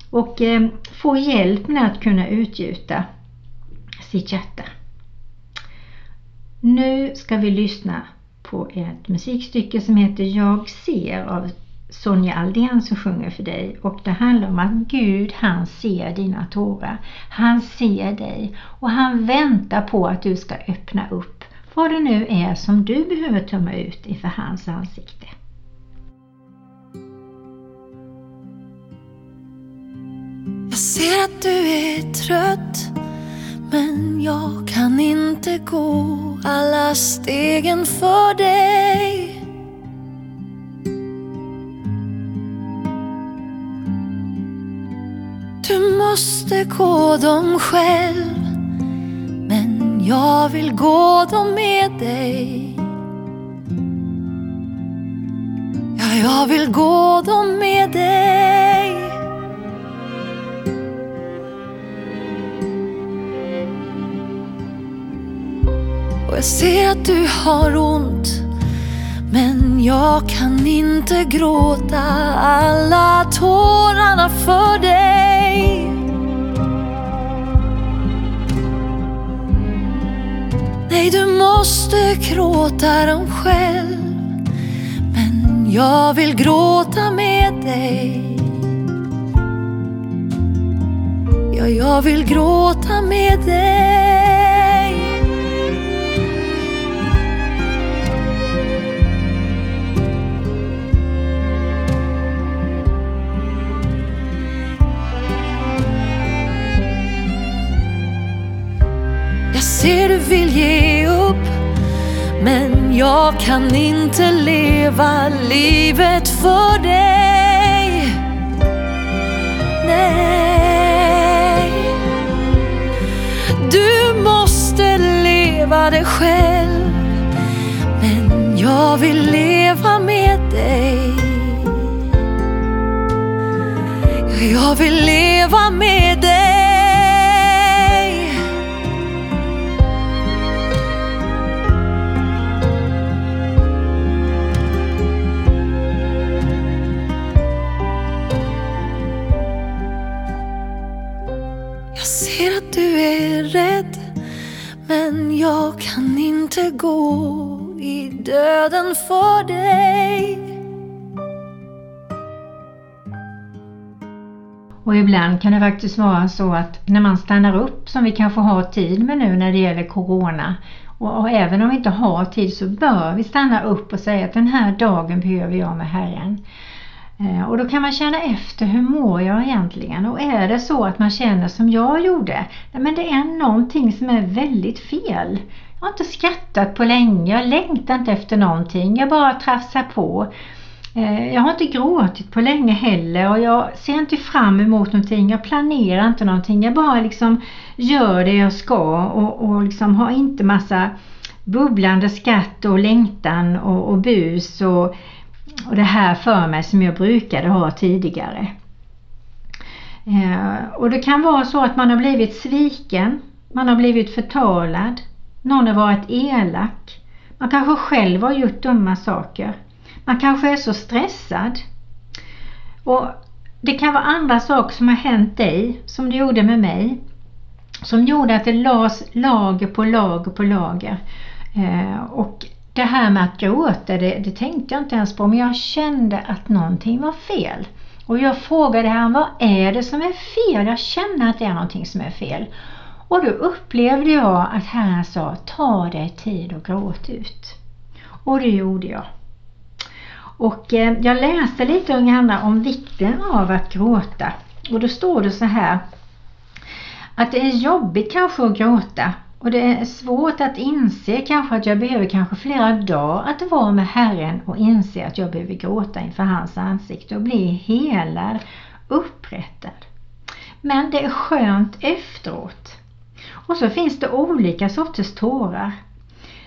Och 0.09 0.41
eh, 0.41 0.69
få 0.91 1.17
hjälp 1.17 1.67
med 1.67 1.85
att 1.85 1.99
kunna 1.99 2.27
utgjuta 2.27 3.03
sitt 4.11 4.31
hjärta. 4.31 4.63
Nu 6.61 7.15
ska 7.15 7.37
vi 7.37 7.51
lyssna 7.51 8.01
på 8.41 8.67
ett 8.73 9.07
musikstycke 9.07 9.81
som 9.81 9.95
heter 9.95 10.23
Jag 10.23 10.69
ser 10.69 11.23
av 11.23 11.49
Sonja 11.89 12.33
Aldén 12.33 12.81
som 12.81 12.97
sjunger 12.97 13.29
för 13.29 13.43
dig 13.43 13.77
och 13.81 13.99
det 14.03 14.11
handlar 14.11 14.49
om 14.49 14.59
att 14.59 14.71
Gud 14.71 15.33
han 15.35 15.65
ser 15.65 16.15
dina 16.15 16.45
tårar. 16.45 16.97
Han 17.29 17.61
ser 17.61 18.11
dig 18.11 18.55
och 18.79 18.89
han 18.89 19.25
väntar 19.25 19.81
på 19.81 20.07
att 20.07 20.21
du 20.21 20.35
ska 20.35 20.55
öppna 20.55 21.09
upp 21.09 21.43
vad 21.73 21.91
det 21.91 21.99
nu 21.99 22.27
är 22.29 22.55
som 22.55 22.85
du 22.85 23.05
behöver 23.05 23.39
tömma 23.39 23.73
ut 23.73 24.05
inför 24.05 24.27
hans 24.27 24.67
ansikte. 24.67 25.25
Jag 30.69 30.77
ser 30.77 31.23
att 31.23 31.41
du 31.41 31.67
är 31.67 32.13
trött 32.13 32.99
men 33.71 34.21
jag 34.21 34.67
kan 34.67 34.99
inte 34.99 35.57
gå 35.57 36.17
alla 36.43 36.95
stegen 36.95 37.85
för 37.85 38.37
dig. 38.37 39.28
Måste 46.09 46.63
gå 46.63 47.17
dem 47.17 47.59
själv 47.59 48.39
men 49.47 50.01
jag 50.05 50.49
vill 50.49 50.71
gå 50.75 51.25
dem 51.31 51.53
med 51.53 51.91
dig. 51.99 52.75
Ja, 55.97 56.29
jag 56.29 56.47
vill 56.47 56.71
gå 56.71 57.21
dem 57.25 57.57
med 57.59 57.91
dig. 57.91 58.95
Och 66.27 66.37
jag 66.37 66.43
ser 66.43 66.89
att 66.91 67.05
du 67.05 67.27
har 67.43 67.77
ont 67.77 68.27
men 69.31 69.83
jag 69.83 70.29
kan 70.29 70.67
inte 70.67 71.23
gråta 71.23 72.03
alla 72.37 73.23
tårarna 73.31 74.29
för 74.29 74.79
dig. 74.79 75.88
Måste 81.59 82.15
gråta 82.21 83.05
dem 83.05 83.31
själv. 83.31 83.97
Men 85.13 85.67
jag 85.71 86.13
vill 86.13 86.35
gråta 86.35 87.11
med 87.11 87.53
dig. 87.53 88.37
Ja, 91.53 91.67
jag 91.67 92.01
vill 92.01 92.25
gråta 92.25 93.01
med 93.01 93.39
dig. 93.39 93.99
Jag 109.53 109.63
ser 109.63 110.09
du 110.09 110.17
vill 110.17 110.49
ge 110.49 110.88
upp. 111.29 111.47
Men 112.43 112.95
jag 112.95 113.39
kan 113.39 113.75
inte 113.75 114.31
leva 114.31 115.29
livet 115.49 116.27
för 116.27 116.79
dig. 116.79 118.15
Nej. 119.87 121.71
Du 123.71 124.21
måste 124.23 124.97
leva 124.97 125.89
det 125.89 126.05
själv. 126.05 126.89
Men 128.01 128.57
jag 128.57 128.97
vill 128.97 129.31
leva 129.31 129.99
med 129.99 130.39
dig. 130.51 131.13
Jag 134.53 134.75
vill 134.75 135.05
leva 135.05 135.69
med 135.69 136.21
dig. 136.21 136.48
Gå 156.81 157.59
i 157.79 158.09
döden 158.09 158.95
för 159.07 159.47
dig 159.47 160.39
Och 164.83 164.95
ibland 164.95 165.41
kan 165.41 165.51
det 165.51 165.59
faktiskt 165.59 165.97
vara 165.97 166.27
så 166.27 166.53
att 166.53 166.87
när 166.87 167.01
man 167.01 167.17
stannar 167.17 167.55
upp 167.57 167.89
som 167.89 168.03
vi 168.03 168.11
kanske 168.11 168.39
har 168.39 168.63
tid 168.63 169.03
med 169.03 169.17
nu 169.17 169.35
när 169.35 169.51
det 169.51 169.57
gäller 169.57 169.87
Corona 169.87 170.55
och, 170.99 171.19
och 171.19 171.29
även 171.29 171.61
om 171.61 171.69
vi 171.69 171.75
inte 171.75 171.89
har 171.89 172.25
tid 172.25 172.53
så 172.53 172.67
bör 172.67 173.13
vi 173.15 173.23
stanna 173.23 173.63
upp 173.63 173.93
och 173.93 173.99
säga 173.99 174.25
att 174.25 174.33
den 174.33 174.47
här 174.47 174.71
dagen 174.71 175.19
behöver 175.19 175.55
jag 175.55 175.77
med 175.77 175.89
Herren. 175.89 176.45
Eh, 177.19 177.49
Och 177.49 177.57
då 177.57 177.69
kan 177.69 177.81
man 177.81 177.91
känna 177.91 178.21
efter, 178.21 178.65
hur 178.65 178.81
mår 178.81 179.21
jag 179.21 179.43
egentligen? 179.43 180.05
Och 180.05 180.21
är 180.21 180.47
det 180.47 180.59
så 180.59 180.85
att 180.85 180.99
man 180.99 181.09
känner 181.09 181.47
som 181.47 181.69
jag 181.69 182.05
gjorde, 182.05 182.45
nej 182.71 182.83
men 182.83 182.95
det 182.95 183.09
är 183.09 183.39
någonting 183.39 183.91
som 183.91 184.09
är 184.09 184.21
väldigt 184.21 184.79
fel. 184.79 185.39
Jag 185.79 185.87
har 185.87 185.89
inte 185.89 186.03
skrattat 186.03 186.75
på 186.75 186.83
länge, 186.83 187.33
jag 187.33 187.47
längtar 187.47 187.95
inte 187.95 188.11
efter 188.11 188.37
någonting, 188.37 188.97
jag 188.97 189.09
bara 189.09 189.33
trafsar 189.33 189.83
på. 189.93 190.33
Eh, 190.95 191.33
jag 191.33 191.41
har 191.41 191.51
inte 191.51 191.65
gråtit 191.65 192.31
på 192.31 192.41
länge 192.41 192.73
heller 192.73 193.29
och 193.29 193.39
jag 193.39 193.77
ser 193.77 193.93
inte 193.93 194.17
fram 194.17 194.59
emot 194.59 194.93
någonting, 194.93 195.29
jag 195.29 195.43
planerar 195.43 196.07
inte 196.07 196.25
någonting, 196.25 196.63
jag 196.63 196.73
bara 196.73 197.01
liksom 197.01 197.41
gör 197.75 198.25
det 198.25 198.35
jag 198.35 198.53
ska 198.53 199.03
och, 199.03 199.49
och 199.49 199.63
liksom 199.63 199.95
har 199.95 200.11
inte 200.11 200.43
massa 200.43 200.89
bubblande 201.43 202.09
skratt 202.09 202.65
och 202.65 202.79
längtan 202.79 203.55
och, 203.55 203.89
och 203.89 203.97
bus 203.97 204.61
och 204.61 204.95
och 205.67 205.75
det 205.75 205.83
här 205.83 206.15
för 206.15 206.47
mig 206.47 206.63
som 206.63 206.81
jag 206.81 206.95
brukade 206.95 207.49
ha 207.49 207.71
tidigare. 207.71 208.47
Eh, 210.05 210.73
och 210.75 210.89
det 210.89 210.99
kan 210.99 211.21
vara 211.21 211.45
så 211.45 211.63
att 211.63 211.75
man 211.75 211.89
har 211.89 211.97
blivit 211.97 212.35
sviken, 212.35 213.21
man 213.53 213.67
har 213.67 213.75
blivit 213.75 214.15
förtalad, 214.15 215.01
någon 215.41 215.67
har 215.67 215.73
varit 215.73 216.09
elak, 216.09 217.01
man 217.37 217.49
kanske 217.49 217.75
själv 217.75 218.21
har 218.21 218.33
gjort 218.33 218.63
dumma 218.63 218.95
saker, 218.95 219.53
man 220.05 220.19
kanske 220.19 220.51
är 220.51 220.57
så 220.57 220.73
stressad. 220.73 221.59
Och 222.83 223.07
Det 223.61 223.73
kan 223.73 223.93
vara 223.93 224.03
andra 224.03 224.39
saker 224.39 224.75
som 224.75 224.87
har 224.87 224.95
hänt 224.95 225.37
dig, 225.37 225.81
som 225.85 226.09
det 226.09 226.17
gjorde 226.17 226.43
med 226.43 226.59
mig, 226.59 227.01
som 227.81 228.05
gjorde 228.05 228.35
att 228.35 228.45
det 228.45 228.53
lades 228.53 229.03
lager 229.11 229.67
på 229.67 229.83
lager 229.83 230.31
på 230.31 230.43
lager. 230.43 230.97
Eh, 231.55 232.03
och 232.11 232.45
det 232.73 232.83
här 232.83 233.09
med 233.09 233.23
att 233.23 233.37
gråta, 233.37 233.97
det, 233.97 234.21
det 234.23 234.31
tänkte 234.31 234.75
jag 234.75 234.83
inte 234.83 234.95
ens 234.95 235.15
på, 235.15 235.27
men 235.27 235.37
jag 235.37 235.55
kände 235.55 236.19
att 236.19 236.49
någonting 236.49 237.01
var 237.01 237.11
fel. 237.11 237.67
Och 238.05 238.19
jag 238.19 238.37
frågade 238.37 238.89
honom, 238.89 239.13
vad 239.13 239.27
är 239.39 239.73
det 239.73 239.83
som 239.83 240.01
är 240.01 240.13
fel? 240.13 240.67
Jag 240.67 240.79
känner 240.79 241.29
att 241.29 241.39
det 241.39 241.45
är 241.45 241.53
någonting 241.53 241.85
som 241.85 242.01
är 242.01 242.09
fel. 242.09 242.45
Och 243.09 243.25
då 243.25 243.29
upplevde 243.29 244.11
jag 244.11 244.47
att 244.53 244.63
Herren 244.63 245.05
sa, 245.05 245.35
ta 245.35 245.89
dig 245.89 246.09
tid 246.09 246.53
och 246.53 246.63
gråt 246.63 247.09
ut. 247.09 247.55
Och 248.23 248.39
det 248.39 248.49
gjorde 248.49 248.87
jag. 248.87 249.05
Och 250.37 250.73
eh, 250.73 250.97
jag 251.01 251.17
läste 251.17 251.65
lite 251.65 251.97
unga 251.97 252.41
om 252.43 252.63
vikten 252.63 253.21
av 253.21 253.51
att 253.51 253.73
gråta. 253.73 254.33
Och 254.71 254.79
då 254.79 254.87
står 254.87 255.21
det 255.21 255.31
så 255.31 255.45
här, 255.45 255.79
att 257.15 257.31
det 257.31 257.39
är 257.39 257.55
jobbigt 257.55 258.11
kanske 258.11 258.43
att 258.43 258.57
gråta 258.57 259.13
och 259.39 259.51
det 259.51 259.61
är 259.61 259.85
svårt 259.85 260.41
att 260.41 260.57
inse 260.57 261.17
kanske 261.17 261.55
att 261.55 261.65
jag 261.65 261.79
behöver 261.79 262.09
kanske 262.09 262.35
flera 262.35 262.71
dagar 262.71 263.29
att 263.29 263.51
vara 263.51 263.71
med 263.71 263.87
Herren 263.87 264.41
och 264.45 264.57
inse 264.57 265.05
att 265.07 265.17
jag 265.17 265.31
behöver 265.31 265.53
gråta 265.53 265.99
inför 265.99 266.23
hans 266.23 266.57
ansikte 266.57 267.15
och 267.15 267.21
bli 267.21 267.45
helad, 267.45 268.39
upprättad. 268.87 269.85
Men 270.61 270.91
det 270.91 271.03
är 271.03 271.09
skönt 271.09 271.77
efteråt. 271.79 272.68
Och 273.49 273.57
så 273.57 273.69
finns 273.69 273.99
det 273.99 274.09
olika 274.09 274.69
sorters 274.69 275.15
tårar. 275.15 275.71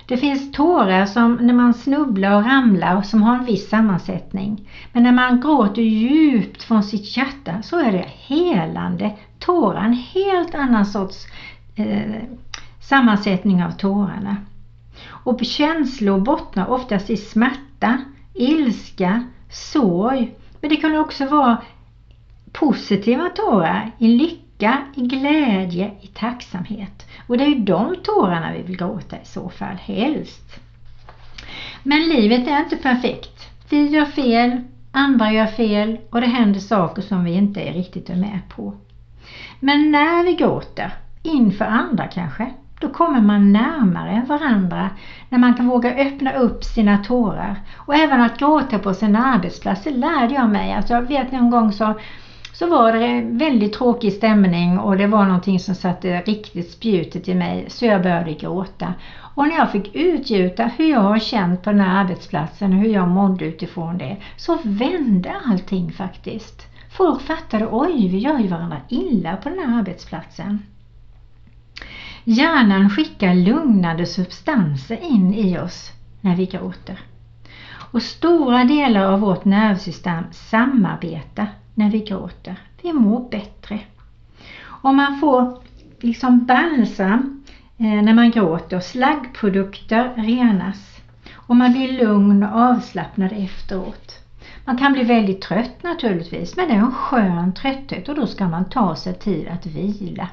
Det 0.07 0.17
finns 0.17 0.53
tårar 0.53 1.07
som 1.07 1.35
när 1.35 1.55
man 1.55 1.75
snubblar 1.75 2.37
och 2.37 2.45
ramlar 2.45 3.03
som 3.03 3.23
har 3.23 3.37
en 3.37 3.45
viss 3.45 3.69
sammansättning. 3.69 4.69
Men 4.93 5.03
när 5.03 5.13
man 5.13 5.41
gråter 5.41 5.83
djupt 5.83 6.63
från 6.63 6.83
sitt 6.83 7.17
hjärta 7.17 7.63
så 7.63 7.79
är 7.79 7.93
det 7.93 8.07
helande 8.09 9.13
tårar, 9.39 9.85
en 9.85 9.93
helt 9.93 10.55
annan 10.55 10.87
sorts 10.87 11.27
eh, 11.77 12.23
sammansättning 12.81 13.65
av 13.65 13.71
tårarna. 13.71 14.37
Och 15.07 15.41
känslor 15.45 16.21
bottnar 16.21 16.71
oftast 16.71 17.11
i 17.11 17.17
smärta, 17.17 17.99
ilska, 18.35 19.25
sorg. 19.51 20.35
Men 20.61 20.71
det 20.71 20.77
kan 20.77 20.97
också 20.97 21.27
vara 21.27 21.63
positiva 22.53 23.29
tårar 23.29 23.91
i 23.99 24.09
lycka, 24.09 24.42
i 24.95 25.07
glädje, 25.07 25.91
i 26.01 26.07
tacksamhet. 26.07 27.07
Och 27.27 27.39
det 27.39 27.45
är 27.45 27.49
ju 27.49 27.59
de 27.59 27.97
tårarna 28.03 28.53
vi 28.53 28.63
vill 28.63 28.77
gråta 28.77 29.17
i 29.17 29.25
så 29.25 29.49
fall, 29.49 29.77
helst. 29.77 30.61
Men 31.83 32.09
livet 32.09 32.49
är 32.49 32.59
inte 32.59 32.77
perfekt. 32.77 33.51
Vi 33.71 33.89
gör 33.89 34.05
fel, 34.05 34.61
andra 34.93 35.33
gör 35.33 35.47
fel 35.47 35.99
och 36.11 36.21
det 36.21 36.27
händer 36.27 36.61
saker 36.61 37.03
som 37.03 37.25
vi 37.25 37.33
inte 37.33 37.61
är 37.61 37.73
riktigt 37.73 38.09
med 38.09 38.41
på. 38.49 38.75
Men 39.61 39.91
när 39.91 40.25
vi 40.25 40.35
gråter, 40.35 40.93
inför 41.23 41.65
andra 41.65 42.07
kanske, 42.07 42.51
då 42.81 42.89
kommer 42.89 43.21
man 43.21 43.53
närmare 43.53 44.23
varandra 44.29 44.91
när 45.29 45.39
man 45.39 45.55
kan 45.55 45.69
våga 45.69 45.95
öppna 45.95 46.33
upp 46.33 46.65
sina 46.65 46.99
tårar. 46.99 47.61
Och 47.77 47.95
även 47.95 48.21
att 48.21 48.39
gråta 48.39 48.79
på 48.79 48.95
sin 48.95 49.17
arbetsplats, 49.17 49.85
det 49.85 49.91
lärde 49.91 50.35
jag 50.35 50.51
mig. 50.51 50.73
Alltså 50.73 50.95
jag 50.95 51.03
vet 51.03 51.33
någon 51.33 51.51
gång 51.51 51.73
så, 51.73 51.95
så 52.53 52.67
var 52.67 52.93
det 52.93 53.07
en 53.07 53.39
väldigt 53.39 53.73
tråkig 53.73 54.13
stämning 54.13 54.79
och 54.79 54.97
det 54.97 55.07
var 55.07 55.25
någonting 55.25 55.61
som 55.61 55.75
satte 55.75 56.21
riktigt 56.21 56.71
spjutet 56.71 57.29
i 57.29 57.35
mig 57.35 57.65
så 57.69 57.87
jag 57.87 58.03
började 58.03 58.33
gråta. 58.33 58.95
Och 59.35 59.49
när 59.49 59.57
jag 59.57 59.73
fick 59.73 59.95
utgjuta 59.95 60.71
hur 60.77 60.91
jag 60.91 61.01
har 61.01 61.19
känt 61.19 61.63
på 61.63 61.71
den 61.71 61.81
här 61.81 62.01
arbetsplatsen 62.01 62.73
och 62.73 62.79
hur 62.79 62.89
jag 62.89 63.09
mådde 63.09 63.45
utifrån 63.45 63.99
det 63.99 64.17
så 64.37 64.59
vände 64.63 65.35
allting 65.45 65.93
faktiskt. 65.93 66.67
Folk 66.91 67.23
fattade, 67.23 67.69
oj 67.71 68.09
vi 68.09 68.19
gör 68.19 68.39
ju 68.39 68.49
varandra 68.49 68.81
illa 68.89 69.37
på 69.37 69.49
den 69.49 69.59
här 69.59 69.79
arbetsplatsen. 69.79 70.59
Hjärnan 72.25 72.91
skickar 72.91 73.35
lugnande 73.35 74.07
substanser 74.07 74.99
in 75.03 75.35
i 75.35 75.59
oss 75.59 75.93
när 76.21 76.37
vi 76.37 76.47
gråter. 76.47 77.01
Och 77.93 78.03
stora 78.03 78.65
delar 78.65 79.13
av 79.13 79.21
vårt 79.21 79.45
nervsystem 79.45 80.25
samarbetar 80.31 81.47
när 81.75 81.91
vi 81.91 81.99
gråter. 81.99 82.57
Vi 82.83 82.93
mår 82.93 83.31
bättre. 83.31 83.81
Och 84.65 84.95
man 84.95 85.21
får 85.21 85.59
liksom 86.01 86.47
balsam 86.47 87.45
eh, 87.79 88.03
när 88.03 88.15
man 88.15 88.31
gråter. 88.31 88.81
Slaggprodukter 88.81 90.13
renas. 90.17 91.01
Och 91.35 91.57
man 91.57 91.73
blir 91.73 91.93
lugn 91.93 92.43
och 92.43 92.61
avslappnad 92.61 93.33
efteråt. 93.33 94.19
Man 94.65 94.79
kan 94.79 94.93
bli 94.93 95.03
väldigt 95.05 95.43
trött 95.43 95.83
naturligtvis, 95.83 96.57
men 96.57 96.69
det 96.69 96.75
är 96.75 96.79
en 96.79 96.93
skön 96.93 97.53
trötthet 97.55 98.09
och 98.09 98.15
då 98.15 98.27
ska 98.27 98.49
man 98.49 98.71
ta 98.71 98.97
sig 98.97 99.15
tid 99.15 99.49
att 99.49 99.67
vila. 99.67 100.29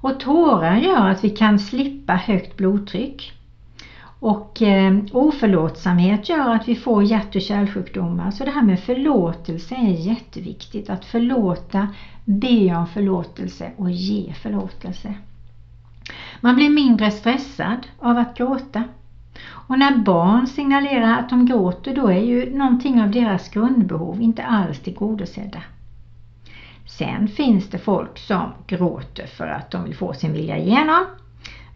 Och 0.00 0.20
tårar 0.20 0.76
gör 0.76 1.08
att 1.08 1.24
vi 1.24 1.30
kan 1.30 1.58
slippa 1.58 2.12
högt 2.12 2.56
blodtryck. 2.56 3.39
Och 4.20 4.62
eh, 4.62 4.98
oförlåtsamhet 5.12 6.28
gör 6.28 6.54
att 6.54 6.68
vi 6.68 6.76
får 6.76 7.04
hjärt 7.04 7.36
och 7.36 7.42
kärlsjukdomar. 7.42 8.30
Så 8.30 8.44
det 8.44 8.50
här 8.50 8.62
med 8.62 8.80
förlåtelse 8.80 9.74
är 9.74 9.92
jätteviktigt. 9.92 10.90
Att 10.90 11.04
förlåta, 11.04 11.88
be 12.24 12.74
om 12.74 12.86
förlåtelse 12.86 13.72
och 13.76 13.90
ge 13.90 14.32
förlåtelse. 14.32 15.14
Man 16.40 16.56
blir 16.56 16.68
mindre 16.68 17.10
stressad 17.10 17.86
av 17.98 18.18
att 18.18 18.34
gråta. 18.34 18.84
Och 19.48 19.78
när 19.78 19.90
barn 19.90 20.46
signalerar 20.46 21.18
att 21.18 21.28
de 21.28 21.46
gråter 21.46 21.92
då 21.92 22.08
är 22.08 22.20
ju 22.20 22.56
någonting 22.56 23.02
av 23.02 23.10
deras 23.10 23.48
grundbehov 23.48 24.20
inte 24.20 24.42
alls 24.42 24.80
tillgodosedda. 24.80 25.62
Sen 26.86 27.28
finns 27.28 27.68
det 27.68 27.78
folk 27.78 28.18
som 28.18 28.52
gråter 28.66 29.26
för 29.26 29.46
att 29.46 29.70
de 29.70 29.84
vill 29.84 29.94
få 29.94 30.12
sin 30.12 30.32
vilja 30.32 30.56
igenom. 30.56 31.06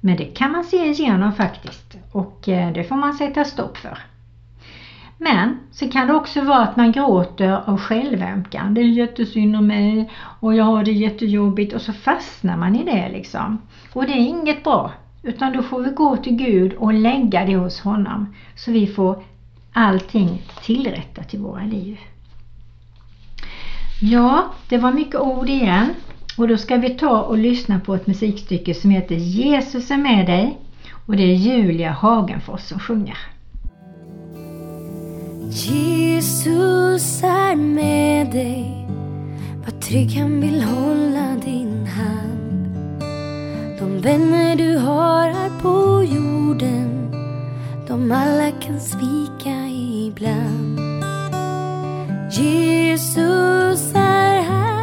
Men 0.04 0.16
det 0.16 0.24
kan 0.24 0.52
man 0.52 0.64
se 0.64 0.86
igenom 0.86 1.32
faktiskt 1.32 1.96
och 2.12 2.48
eh, 2.48 2.72
det 2.72 2.84
får 2.84 2.96
man 2.96 3.14
sätta 3.14 3.44
stopp 3.44 3.76
för. 3.76 3.98
Men 5.18 5.58
så 5.70 5.88
kan 5.88 6.06
det 6.06 6.14
också 6.14 6.40
vara 6.40 6.62
att 6.62 6.76
man 6.76 6.92
gråter 6.92 7.60
av 7.66 7.78
självömkan. 7.78 8.74
Det 8.74 8.80
är 8.80 8.84
jättesynd 8.84 9.56
om 9.56 9.66
mig 9.66 10.10
och 10.40 10.54
jag 10.54 10.64
har 10.64 10.84
det 10.84 10.92
jättejobbigt 10.92 11.74
och 11.74 11.82
så 11.82 11.92
fastnar 11.92 12.56
man 12.56 12.76
i 12.76 12.84
det 12.84 13.08
liksom. 13.08 13.58
Och 13.92 14.04
det 14.04 14.12
är 14.12 14.28
inget 14.28 14.64
bra. 14.64 14.92
Utan 15.22 15.52
då 15.52 15.62
får 15.62 15.80
vi 15.80 15.90
gå 15.90 16.16
till 16.16 16.36
Gud 16.36 16.72
och 16.72 16.92
lägga 16.92 17.44
det 17.44 17.56
hos 17.56 17.80
honom 17.80 18.34
så 18.56 18.72
vi 18.72 18.86
får 18.86 19.22
allting 19.72 20.42
tillrättat 20.62 21.34
i 21.34 21.38
våra 21.38 21.62
liv. 21.62 21.98
Ja, 24.02 24.44
det 24.68 24.78
var 24.78 24.92
mycket 24.92 25.20
ord 25.20 25.48
igen. 25.48 25.94
Och 26.36 26.48
då 26.48 26.56
ska 26.56 26.76
vi 26.76 26.90
ta 26.90 27.22
och 27.22 27.38
lyssna 27.38 27.80
på 27.80 27.94
ett 27.94 28.06
musikstycke 28.06 28.74
som 28.74 28.90
heter 28.90 29.14
Jesus 29.14 29.90
är 29.90 29.96
med 29.96 30.26
dig. 30.26 30.58
Och 31.06 31.16
det 31.16 31.22
är 31.22 31.34
Julia 31.34 31.90
Hagenfors 31.90 32.60
som 32.60 32.78
sjunger. 32.78 33.18
Jesus 35.50 37.22
är 37.22 37.56
med 37.56 38.26
dig. 38.30 38.86
vad 39.64 39.80
trygg, 39.80 40.16
han 40.18 40.40
vill 40.40 40.62
hålla 40.62 41.36
din 41.44 41.86
hand. 41.86 42.74
De 43.78 44.00
vänner 44.00 44.56
du 44.56 44.76
har 44.78 45.28
här 45.28 45.50
på 45.62 46.04
jorden, 46.04 47.14
de 47.88 48.12
alla 48.12 48.50
kan 48.50 48.80
svika 48.80 49.68
ibland. 50.06 50.78
Jesus 52.30 53.94
är 53.94 54.42
här. 54.42 54.73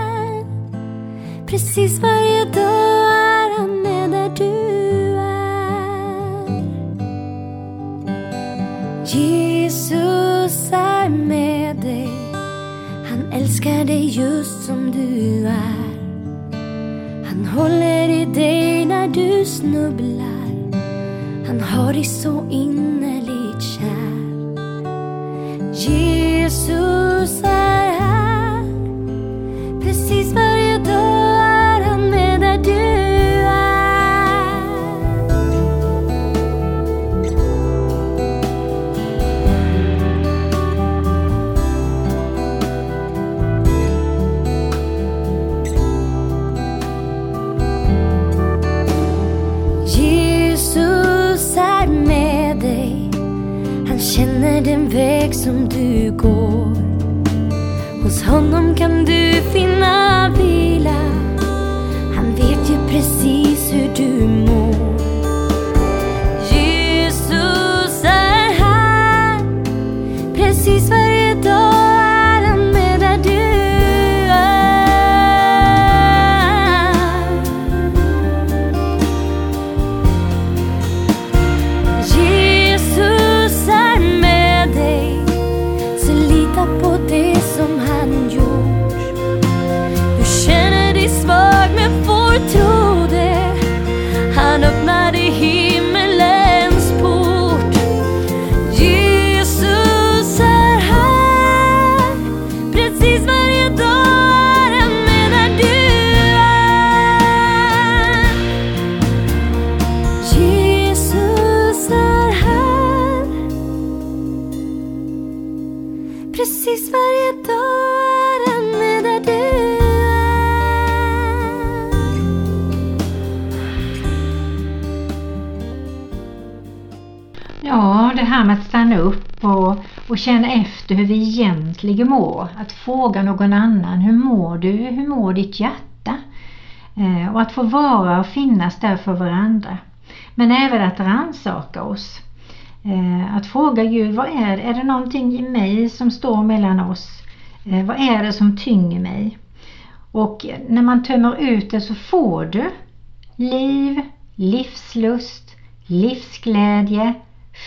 Precis 1.52 2.00
varje 2.00 2.46
dag 2.46 3.12
är 3.12 3.58
han 3.58 3.82
med 3.82 4.10
där 4.12 4.30
du 4.36 4.52
är. 5.18 5.72
Jesus 9.06 10.72
är 10.72 11.10
med 11.10 11.76
dig. 11.76 12.10
Han 13.10 13.32
älskar 13.32 13.86
dig 13.86 14.06
just 14.06 14.66
som 14.66 14.92
du 14.92 15.46
är. 15.46 15.92
Han 17.26 17.46
håller 17.46 18.10
i 18.10 18.26
dig 18.26 18.86
när 18.86 19.08
du 19.08 19.46
snubblar. 19.46 20.72
Han 21.48 21.62
har 21.62 21.94
dig 21.94 22.04
så 22.04 22.50
in 22.50 22.91
och, 130.12 130.18
känna 130.18 130.52
efter 130.52 130.96
hur 130.96 131.06
vi 131.06 131.30
egentligen 131.30 132.10
mår. 132.10 132.48
Att 132.58 132.72
fråga 132.72 133.24
någon 133.24 133.54
annan, 133.54 134.00
hur 134.00 134.14
mår 134.14 134.58
du? 134.58 134.72
Hur 134.72 135.08
mår 135.08 135.34
ditt 135.34 135.60
hjärta? 135.60 136.18
Eh, 136.96 137.34
och 137.34 137.42
att 137.42 137.52
få 137.52 137.64
vara 137.64 138.20
och 138.20 138.28
finnas 138.28 138.80
där 138.80 138.98
för 138.98 139.14
varandra. 139.14 139.78
Men 140.36 140.52
även 140.52 140.82
att 140.82 141.00
rannsaka 141.00 141.84
oss. 141.84 142.20
Eh, 142.84 143.36
att 143.36 143.46
fråga 143.46 143.84
Gud, 143.84 144.16
vad 144.16 144.26
är 144.26 144.58
Är 144.58 144.74
det 144.74 144.84
någonting 144.84 145.40
i 145.40 145.42
mig 145.42 145.90
som 145.90 146.12
står 146.12 146.44
mellan 146.44 146.80
oss? 146.80 147.10
Eh, 147.66 147.86
vad 147.86 147.98
är 147.98 148.24
det 148.24 148.34
som 148.34 148.58
tynger 148.58 149.00
mig? 149.00 149.38
Och 150.12 150.46
när 150.70 150.82
man 150.82 151.04
tömmer 151.04 151.36
ut 151.36 151.72
det 151.72 151.82
så 151.82 151.96
får 151.96 152.46
du 152.46 152.72
liv, 153.36 154.02
livslust, 154.36 155.56
livsglädje, 155.88 157.14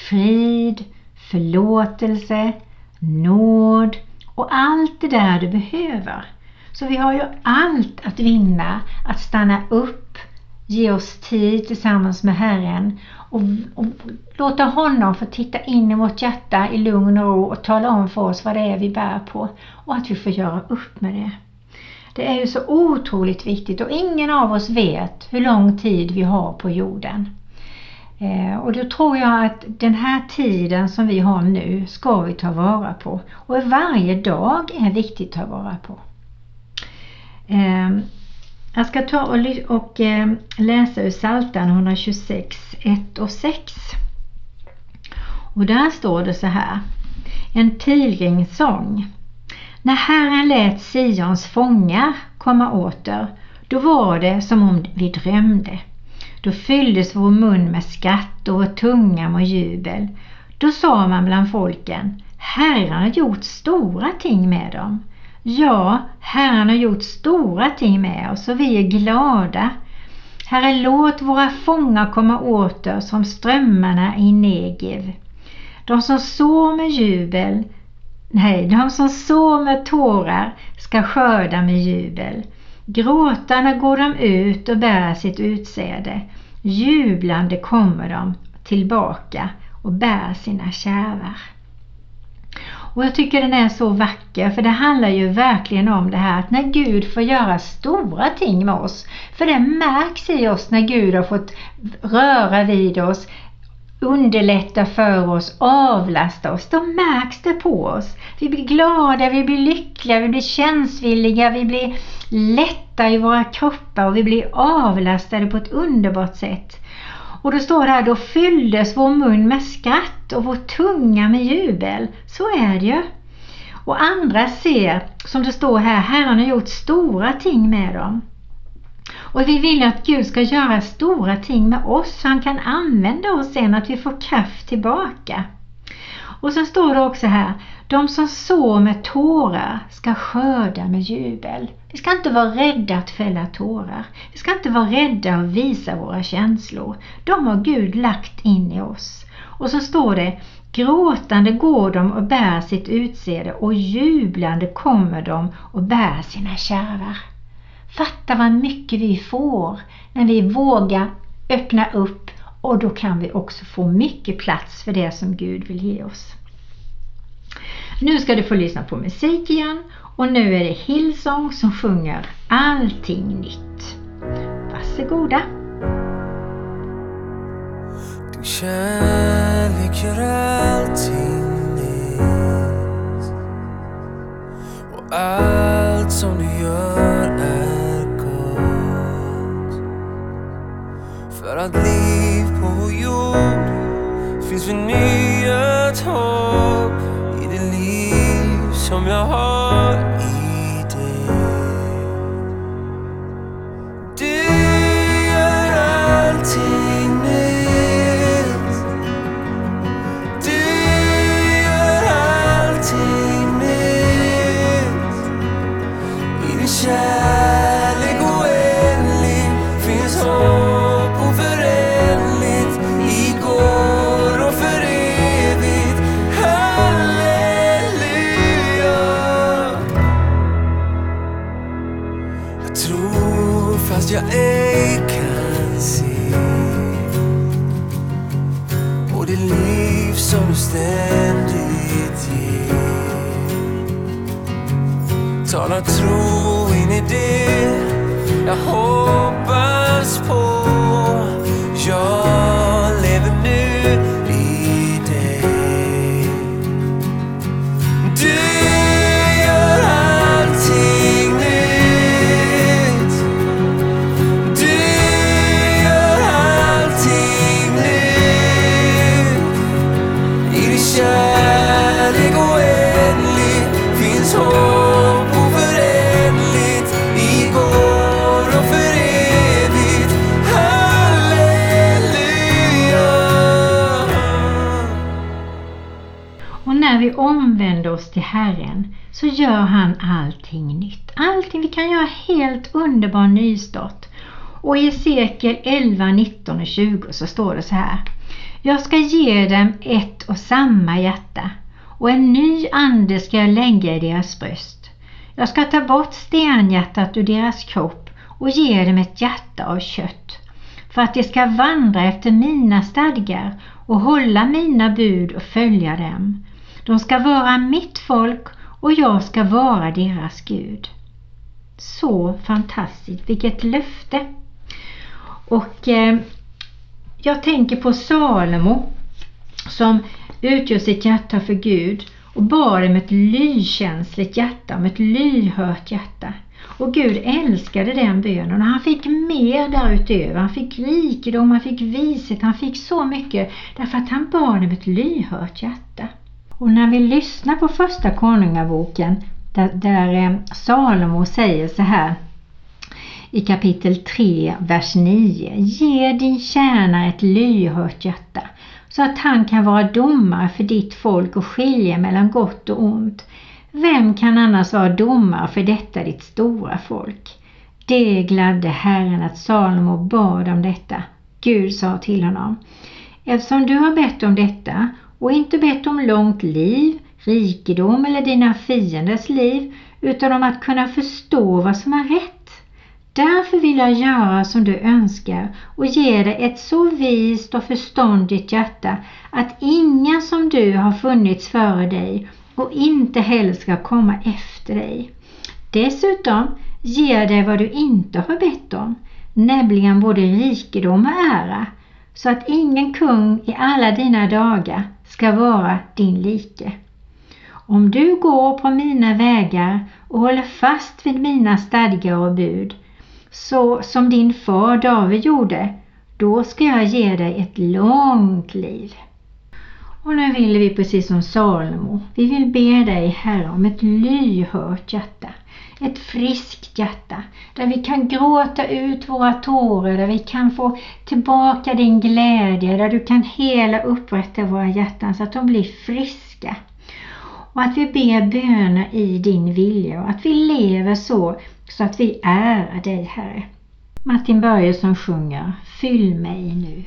frid, 0.09 0.85
förlåtelse, 1.31 2.53
nåd 2.99 3.97
och 4.35 4.49
allt 4.51 5.01
det 5.01 5.09
där 5.09 5.41
du 5.41 5.49
behöver. 5.49 6.25
Så 6.73 6.87
vi 6.87 6.97
har 6.97 7.13
ju 7.13 7.23
allt 7.43 8.01
att 8.07 8.21
vinna 8.21 8.81
att 9.09 9.21
stanna 9.21 9.63
upp, 9.69 10.19
ge 10.67 10.91
oss 10.91 11.21
tid 11.21 11.67
tillsammans 11.67 12.23
med 12.23 12.37
Herren 12.37 12.99
och, 13.31 13.41
och, 13.75 13.87
låta 14.37 14.65
honom 14.65 15.15
få 15.15 15.25
titta 15.25 15.59
in 15.59 15.91
i 15.91 15.95
vårt 15.95 16.23
hjärta 16.23 16.69
i 16.69 16.79
lugn 16.79 17.19
och 17.19 17.25
ro 17.25 17.45
och 17.45 17.65
tala 17.65 17.91
om 17.91 18.09
för 18.09 18.23
oss 18.23 18.45
vad 18.45 18.57
det 18.57 18.61
är 18.61 18.79
vi 18.79 18.91
bär 18.91 19.19
på 19.19 19.49
och 19.85 19.95
att 19.95 20.11
vi 20.11 20.15
får 20.15 20.33
göra 20.33 20.61
upp 20.69 21.01
med 21.01 21.15
det. 21.15 21.31
Det 22.15 22.29
är 22.29 22.41
ju 22.41 22.47
så 22.47 22.61
otroligt 22.67 23.47
viktigt 23.47 23.81
och 23.81 23.91
ingen 23.91 24.31
av 24.31 24.53
oss 24.53 24.71
vet 24.71 25.27
hur 25.31 25.41
lång 25.41 25.79
tid 25.79 26.11
vi 26.11 26.23
har 26.23 26.53
på 26.53 26.71
jorden. 26.71 27.29
Eh, 28.25 28.59
och 28.59 28.73
då 28.73 28.85
tror 28.85 29.17
jag 29.17 29.45
att 29.45 29.65
den 29.67 29.95
här 29.95 30.23
tiden 30.29 30.89
som 30.89 31.07
vi 31.07 31.19
har 31.19 31.43
nu 31.43 31.87
ska 31.87 32.21
vi 32.21 32.35
ta 32.35 32.53
vara 32.53 32.95
på. 32.95 33.21
Och 33.33 33.63
varje 33.63 34.15
dag 34.15 34.71
är 34.75 34.93
viktigt 34.93 35.29
att 35.29 35.35
ta 35.35 35.47
vara 35.47 35.77
på. 35.87 35.99
Eh, 37.47 37.91
jag 38.75 38.87
ska 38.87 39.03
ta 39.03 39.23
och, 39.69 40.01
eh, 40.01 40.33
läsa 40.59 41.03
ur 41.03 41.11
Psaltaren 41.11 41.69
126, 41.69 42.75
1 42.81 43.19
och 43.19 43.31
6. 43.31 43.75
Och 45.55 45.67
där 45.67 45.91
står 45.91 46.25
det 46.25 46.35
så 46.35 46.47
här. 46.47 46.79
En 47.55 47.71
pilgrimssång. 47.71 49.07
När 49.83 49.95
Herren 49.95 50.49
lät 50.49 50.83
Sions 50.83 51.47
fångar 51.47 52.13
komma 52.39 52.73
åter, 52.73 53.27
då 53.69 53.79
var 53.79 54.19
det 54.19 54.43
som 54.43 54.69
om 54.69 54.85
vi 54.95 55.11
drömde. 55.11 55.79
Då 56.45 56.53
fylldes 56.53 57.17
vår 57.17 57.31
mun 57.31 57.71
med 57.71 57.85
skratt 57.85 58.49
och 58.49 58.55
vår 58.55 58.67
tunga 58.67 59.29
med 59.29 59.47
jubel. 59.47 60.09
Då 60.59 60.71
sa 60.71 61.09
man 61.09 61.25
bland 61.25 61.51
folken, 61.51 62.23
Herren 62.37 63.03
har 63.03 63.07
gjort 63.07 63.45
stora 63.45 64.11
ting 64.19 64.49
med 64.49 64.73
dem. 64.73 65.05
Ja, 65.43 65.99
Herren 66.21 66.69
har 66.69 66.77
gjort 66.77 67.03
stora 67.03 67.71
ting 67.71 68.01
med 68.01 68.31
oss 68.33 68.49
och 68.49 68.61
vi 68.61 68.77
är 68.77 68.83
glada. 68.83 69.71
Herre, 70.47 70.83
låt 70.83 71.23
våra 71.23 71.51
fångar 71.51 72.13
komma 72.13 72.41
åter 72.41 73.01
som 73.01 73.25
strömmarna 73.25 74.17
i 74.17 74.33
Negev. 74.33 75.13
De 75.85 76.03
som 76.03 76.19
sår 76.19 76.77
med 76.77 76.91
jubel, 76.91 77.65
nej, 78.31 78.67
de 78.67 78.91
som 78.91 79.09
sår 79.09 79.65
med 79.65 79.87
tårar 79.87 80.55
ska 80.79 81.03
skörda 81.03 81.63
med 81.63 81.83
jubel. 81.83 82.43
Gråtande 82.87 83.75
går 83.75 83.97
de 83.97 84.15
ut 84.15 84.69
och 84.69 84.79
bär 84.79 85.15
sitt 85.15 85.41
utsäde. 85.41 86.21
Jublande 86.63 87.57
kommer 87.57 88.09
de 88.09 88.35
tillbaka 88.65 89.49
och 89.83 89.93
bär 89.93 90.35
sina 90.35 90.71
kärvar. 90.73 91.39
Och 92.95 93.05
jag 93.05 93.15
tycker 93.15 93.41
den 93.41 93.55
är 93.55 93.69
så 93.69 93.89
vacker 93.89 94.51
för 94.51 94.63
det 94.63 94.69
handlar 94.69 95.09
ju 95.09 95.29
verkligen 95.29 95.89
om 95.89 96.11
det 96.11 96.17
här 96.17 96.39
att 96.39 96.51
när 96.51 96.63
Gud 96.63 97.13
får 97.15 97.23
göra 97.23 97.59
stora 97.59 98.31
ting 98.39 98.67
med 98.67 98.75
oss. 98.75 99.07
För 99.37 99.47
det 99.47 99.59
märks 99.59 100.31
i 100.31 100.49
oss 100.49 100.71
när 100.71 100.81
Gud 100.81 101.15
har 101.15 101.23
fått 101.23 101.53
röra 102.03 102.65
vid 102.65 102.99
oss, 102.99 103.27
underlätta 104.01 104.87
för 104.87 105.29
oss, 105.29 105.57
avlasta 105.59 106.53
oss. 106.53 106.69
Då 106.71 106.83
märks 106.83 107.43
det 107.43 107.53
på 107.53 107.85
oss. 107.85 108.17
Vi 108.41 108.49
blir 108.49 108.65
glada, 108.65 109.31
vi 109.31 109.45
blir 109.45 109.59
lyckliga, 109.59 110.21
vi 110.21 110.29
blir 110.29 110.41
känsvilliga, 110.41 111.51
vi 111.51 111.65
blir 111.65 111.97
lätta 112.35 113.09
i 113.11 113.19
våra 113.19 113.45
kroppar 113.45 114.07
och 114.07 114.17
vi 114.17 114.25
blir 114.25 114.49
avlastade 114.53 115.47
på 115.47 115.57
ett 115.57 115.73
underbart 115.73 116.37
sätt. 116.37 116.77
Och 117.43 117.53
då 117.53 117.59
står 117.59 117.85
det 117.85 117.91
här, 117.91 118.03
då 118.03 118.17
fylldes 118.17 118.97
vår 118.97 119.11
mun 119.11 119.49
med 119.49 119.63
skratt 119.63 120.33
och 120.35 120.45
vår 120.45 120.57
tunga 120.57 121.29
med 121.29 121.45
jubel. 121.45 122.09
Så 122.27 122.45
är 122.45 122.81
det 122.81 122.87
ju. 122.87 123.03
Och 123.85 124.03
andra 124.03 124.49
ser, 124.49 125.07
som 125.25 125.43
det 125.43 125.53
står 125.53 125.79
här, 125.79 126.01
Herren 126.01 126.39
har 126.39 126.47
gjort 126.47 126.69
stora 126.69 127.33
ting 127.33 127.71
med 127.71 127.95
dem. 127.95 128.21
Och 129.17 129.49
vi 129.49 129.59
vill 129.59 129.83
att 129.83 130.07
Gud 130.07 130.27
ska 130.27 130.41
göra 130.41 130.81
stora 130.81 131.37
ting 131.37 131.69
med 131.69 131.85
oss 131.85 132.21
så 132.21 132.29
han 132.29 132.43
kan 132.43 132.59
använda 132.59 133.33
oss 133.33 133.53
sen, 133.53 133.75
att 133.75 133.91
vi 133.91 133.97
får 133.97 134.21
kraft 134.21 134.69
tillbaka. 134.69 135.45
Och 136.41 136.53
så 136.53 136.65
står 136.65 136.95
det 136.95 137.01
också 137.01 137.27
här, 137.27 137.53
de 137.89 138.09
som 138.09 138.29
sår 138.29 138.81
med 138.81 139.05
tårar 139.05 139.79
ska 139.91 140.15
skörda 140.15 140.85
med 140.85 141.01
jubel. 141.01 141.71
Vi 141.93 141.99
ska 141.99 142.13
inte 142.13 142.31
vara 142.31 142.55
rädda 142.55 142.97
att 142.97 143.11
fälla 143.11 143.47
tårar. 143.47 144.05
Vi 144.33 144.39
ska 144.39 144.53
inte 144.53 144.71
vara 144.71 144.91
rädda 144.91 145.35
att 145.35 145.47
visa 145.47 145.97
våra 145.97 146.23
känslor. 146.23 146.97
De 147.25 147.47
har 147.47 147.57
Gud 147.57 147.95
lagt 147.95 148.45
in 148.45 148.73
i 148.73 148.81
oss. 148.81 149.25
Och 149.59 149.71
så 149.71 149.81
står 149.81 150.17
det 150.17 150.41
Gråtande 150.73 151.51
går 151.51 151.91
de 151.91 152.13
och 152.13 152.23
bär 152.23 152.61
sitt 152.61 152.89
utsäde 152.89 153.53
och 153.53 153.75
jublande 153.75 154.67
kommer 154.67 155.23
de 155.23 155.49
och 155.73 155.83
bär 155.83 156.23
sina 156.23 156.57
kärvar. 156.57 157.19
Fatta 157.97 158.35
vad 158.35 158.53
mycket 158.53 159.01
vi 159.01 159.17
får 159.17 159.81
när 160.13 160.25
vi 160.25 160.51
vågar 160.51 161.11
öppna 161.51 161.87
upp 161.93 162.24
och 162.65 162.79
då 162.79 162.91
kan 162.91 163.19
vi 163.19 163.33
också 163.33 163.65
få 163.65 163.87
mycket 163.87 164.39
plats 164.39 164.83
för 164.83 164.93
det 164.93 165.15
som 165.15 165.37
Gud 165.37 165.65
vill 165.65 165.85
ge 165.85 166.05
oss. 166.05 166.33
Nu 168.01 168.19
ska 168.19 168.35
du 168.35 168.43
få 168.43 168.55
lyssna 168.55 168.83
på 168.83 168.97
musik 168.97 169.51
igen 169.51 169.83
och 170.17 170.33
nu 170.33 170.55
är 170.55 170.65
det 170.65 170.71
Hillsong 170.71 171.53
som 171.53 171.73
sjunger 171.73 172.27
Allting 172.49 173.41
nytt. 173.41 173.97
Varsågoda! 174.73 175.43
Din 178.33 178.45
kärlek 178.45 180.05
gör 180.05 180.21
allting 180.23 181.75
nytt 181.75 183.33
och 184.97 185.15
allt 185.15 186.13
som 186.13 186.39
du 186.39 186.45
gör 186.45 187.29
är 187.29 188.19
gott. 188.19 189.75
För 191.41 191.57
att 191.57 191.94
liv 192.95 193.05
på 193.05 193.11
vår 193.11 193.35
jord 193.35 194.45
finns 194.49 194.65
förnyat 194.65 196.01
hopp 196.01 197.43
i 197.43 197.47
det 197.47 197.65
liv 197.71 198.73
som 198.73 199.07
jag 199.07 199.25
har 199.25 199.64
Talar 245.85 245.97
tro 245.97 246.75
in 246.75 246.93
i 246.93 247.01
det 247.01 247.45
jag 248.47 250.44
till 288.15 288.23
Herren 288.23 288.95
så 289.13 289.27
gör 289.27 289.61
han 289.61 289.95
allting 290.01 290.79
nytt. 290.79 291.13
Allting, 291.17 291.61
vi 291.61 291.69
kan 291.69 291.91
göra 291.91 292.09
helt 292.27 292.75
underbar 292.75 293.27
nystart. 293.27 294.07
Och 294.61 294.77
i 294.77 294.85
Hesekiel 294.85 295.57
11, 295.65 296.07
19 296.07 296.61
och 296.61 296.67
20 296.67 297.13
så 297.13 297.27
står 297.27 297.55
det 297.55 297.63
så 297.63 297.75
här. 297.75 297.99
Jag 298.63 298.81
ska 298.81 298.97
ge 298.97 299.49
dem 299.49 299.73
ett 299.81 300.23
och 300.23 300.39
samma 300.39 301.01
hjärta 301.01 301.51
och 301.99 302.11
en 302.11 302.33
ny 302.33 302.67
ande 302.73 303.21
ska 303.21 303.37
jag 303.37 303.51
lägga 303.51 303.95
i 303.95 304.01
deras 304.01 304.41
bröst. 304.41 304.91
Jag 305.37 305.49
ska 305.49 305.65
ta 305.65 305.81
bort 305.81 306.15
stenhjärtat 306.15 307.17
ur 307.17 307.23
deras 307.23 307.65
kropp 307.65 308.11
och 308.39 308.51
ge 308.51 308.85
dem 308.85 308.99
ett 308.99 309.21
hjärta 309.21 309.65
av 309.65 309.81
kött 309.81 310.39
för 310.91 311.03
att 311.03 311.15
de 311.15 311.23
ska 311.23 311.47
vandra 311.47 312.05
efter 312.05 312.31
mina 312.31 312.83
stadgar 312.83 313.61
och 313.87 314.01
hålla 314.01 314.45
mina 314.45 314.91
bud 314.91 315.33
och 315.33 315.43
följa 315.43 315.97
dem. 315.97 316.45
De 316.85 316.99
ska 316.99 317.19
vara 317.19 317.59
mitt 317.59 317.99
folk 317.99 318.47
och 318.81 318.93
jag 318.93 319.23
ska 319.23 319.45
vara 319.45 319.91
deras 319.91 320.41
Gud. 320.41 320.89
Så 321.77 322.39
fantastiskt, 322.45 323.31
vilket 323.31 323.65
löfte! 323.65 324.27
Och 325.49 325.89
eh, 325.89 326.19
jag 327.19 327.43
tänker 327.43 327.77
på 327.77 327.93
Salomo 327.93 328.93
som 329.69 329.99
utgör 330.41 330.79
sitt 330.79 331.05
hjärta 331.05 331.41
för 331.41 331.55
Gud 331.55 332.05
och 332.35 332.43
bad 332.43 332.85
om 332.85 332.97
ett 332.97 333.11
lykänsligt 333.11 334.37
hjärta, 334.37 334.77
om 334.77 334.85
ett 334.85 334.99
lyhört 334.99 335.91
hjärta. 335.91 336.33
Och 336.79 336.95
Gud 336.95 337.23
älskade 337.25 337.93
den 337.93 338.21
bönen 338.21 338.53
och 338.61 338.67
han 338.67 338.81
fick 338.81 339.07
mer 339.07 339.69
därutöver. 339.69 340.41
Han 340.41 340.49
fick 340.49 340.79
rikedom, 340.79 341.51
han 341.51 341.61
fick 341.61 341.81
vishet, 341.81 342.43
han 342.43 342.55
fick 342.55 342.77
så 342.77 343.05
mycket 343.05 343.53
därför 343.77 343.99
att 343.99 344.09
han 344.09 344.31
bad 344.31 344.57
om 344.57 344.71
ett 344.71 344.87
lyhört 344.87 345.63
hjärta. 345.63 346.09
Och 346.59 346.71
när 346.71 346.91
vi 346.91 346.99
lyssnar 346.99 347.57
på 347.57 347.69
första 347.69 348.11
konungaboken 348.11 349.17
där, 349.53 349.71
där 349.75 350.15
eh, 350.15 350.37
Salomo 350.55 351.27
säger 351.27 351.69
så 351.69 351.83
här 351.83 352.15
i 353.31 353.41
kapitel 353.41 353.97
3, 353.97 354.55
vers 354.59 354.95
9. 354.95 355.55
Ge 355.57 356.13
din 356.13 356.39
tjänare 356.39 357.09
ett 357.09 357.23
lyhört 357.23 358.05
hjärta 358.05 358.43
så 358.89 359.03
att 359.03 359.19
han 359.19 359.45
kan 359.45 359.65
vara 359.65 359.83
domare 359.83 360.49
för 360.49 360.65
ditt 360.65 360.95
folk 360.95 361.37
och 361.37 361.47
skilja 361.47 361.99
mellan 361.99 362.31
gott 362.31 362.71
och 362.71 362.83
ont. 362.83 363.25
Vem 363.71 364.15
kan 364.15 364.39
annars 364.39 364.73
vara 364.73 364.89
domare 364.89 365.49
för 365.49 365.63
detta 365.63 366.05
ditt 366.05 366.23
stora 366.23 366.79
folk? 366.79 367.31
Det 367.87 368.23
gladde 368.23 368.69
Herren 368.69 369.23
att 369.23 369.39
Salomo 369.39 369.97
bad 369.97 370.49
om 370.49 370.63
detta. 370.63 371.03
Gud 371.41 371.75
sa 371.75 371.99
till 371.99 372.25
honom, 372.25 372.57
eftersom 373.25 373.67
du 373.67 373.75
har 373.75 373.95
bett 373.95 374.23
om 374.23 374.35
detta 374.35 374.89
och 375.25 375.33
inte 375.33 375.59
bett 375.59 375.87
om 375.87 376.01
långt 376.01 376.43
liv, 376.43 376.99
rikedom 377.19 378.05
eller 378.05 378.23
dina 378.23 378.55
fienders 378.55 379.29
liv, 379.29 379.75
utan 380.01 380.33
om 380.33 380.43
att 380.43 380.61
kunna 380.61 380.89
förstå 380.89 381.61
vad 381.61 381.77
som 381.77 381.93
är 381.93 382.09
rätt 382.09 382.35
Därför 383.15 383.61
vill 383.61 383.79
jag 383.79 383.93
göra 383.93 384.45
som 384.45 384.65
du 384.65 384.79
önskar 384.79 385.49
och 385.77 385.87
ge 385.87 386.23
dig 386.23 386.37
ett 386.41 386.59
så 386.59 386.91
vist 386.91 387.55
och 387.55 387.65
förståndigt 387.65 388.53
hjärta 388.53 388.97
att 389.31 389.57
inga 389.61 390.21
som 390.21 390.49
du 390.49 390.77
har 390.77 390.93
funnits 390.93 391.49
före 391.49 391.87
dig 391.87 392.29
och 392.55 392.73
inte 392.73 393.21
heller 393.21 393.53
ska 393.53 393.77
komma 393.77 394.15
efter 394.25 394.75
dig. 394.75 395.11
Dessutom 395.71 396.55
ger 396.83 397.27
dig 397.27 397.43
vad 397.43 397.59
du 397.59 397.69
inte 397.69 398.25
har 398.29 398.37
bett 398.37 398.75
om, 398.75 398.95
nämligen 399.33 400.01
både 400.01 400.21
rikedom 400.21 401.07
och 401.07 401.35
ära, 401.35 401.67
så 402.15 402.31
att 402.31 402.49
ingen 402.49 402.95
kung 402.95 403.41
i 403.45 403.55
alla 403.59 403.91
dina 403.91 404.27
dagar 404.27 404.83
ska 405.15 405.33
vara 405.33 405.79
din 405.95 406.23
like. 406.23 406.73
Om 407.51 407.91
du 407.91 408.21
går 408.21 408.59
på 408.59 408.71
mina 408.71 409.15
vägar 409.15 409.85
och 410.09 410.21
håller 410.21 410.43
fast 410.43 411.07
vid 411.07 411.21
mina 411.21 411.57
stadgar 411.57 412.17
och 412.17 412.35
bud, 412.35 412.75
så 413.31 413.83
som 413.83 414.11
din 414.11 414.35
far 414.35 414.77
David 414.77 415.25
gjorde, 415.25 415.75
då 416.17 416.45
ska 416.45 416.65
jag 416.65 416.85
ge 416.85 417.17
dig 417.17 417.35
ett 417.39 417.59
långt 417.59 418.55
liv. 418.55 418.95
Och 420.05 420.17
nu 420.17 420.33
vill 420.33 420.59
vi 420.59 420.75
precis 420.75 421.07
som 421.07 421.23
Salomo, 421.23 422.01
vi 422.15 422.27
vill 422.27 422.47
be 422.47 422.93
dig 422.93 423.09
Herre 423.09 423.51
om 423.51 423.65
ett 423.65 423.83
lyhört 423.83 424.93
hjärta, 424.93 425.29
ett 425.87 425.99
friskt 425.99 426.79
hjärta 426.79 427.23
där 427.55 427.67
vi 427.67 427.83
kan 427.83 428.09
gråta 428.09 428.67
ut 428.67 429.09
våra 429.09 429.33
tårar, 429.33 429.97
där 429.97 430.07
vi 430.07 430.19
kan 430.19 430.51
få 430.51 430.79
tillbaka 431.05 431.75
din 431.75 432.01
glädje, 432.01 432.77
där 432.77 432.89
du 432.89 433.01
kan 433.01 433.23
hela 433.23 433.83
upprätta 433.83 434.45
våra 434.45 434.69
hjärtan 434.69 435.15
så 435.15 435.23
att 435.23 435.33
de 435.33 435.47
blir 435.47 435.65
friska. 435.87 436.57
Och 437.53 437.63
att 437.63 437.77
vi 437.77 437.87
ber 437.87 438.27
böner 438.27 438.89
i 438.93 439.19
din 439.19 439.55
vilja 439.55 440.03
och 440.03 440.11
att 440.11 440.27
vi 440.27 440.35
lever 440.35 440.95
så 440.95 441.37
så 441.69 441.85
att 441.85 442.01
vi 442.01 442.21
ärar 442.23 442.81
dig 442.85 443.03
Herre. 443.03 443.43
Martin 444.03 444.41
Börjesson 444.41 444.97
sjunger 444.97 445.53
Fyll 445.81 446.15
mig 446.15 446.55
nu. 446.55 446.85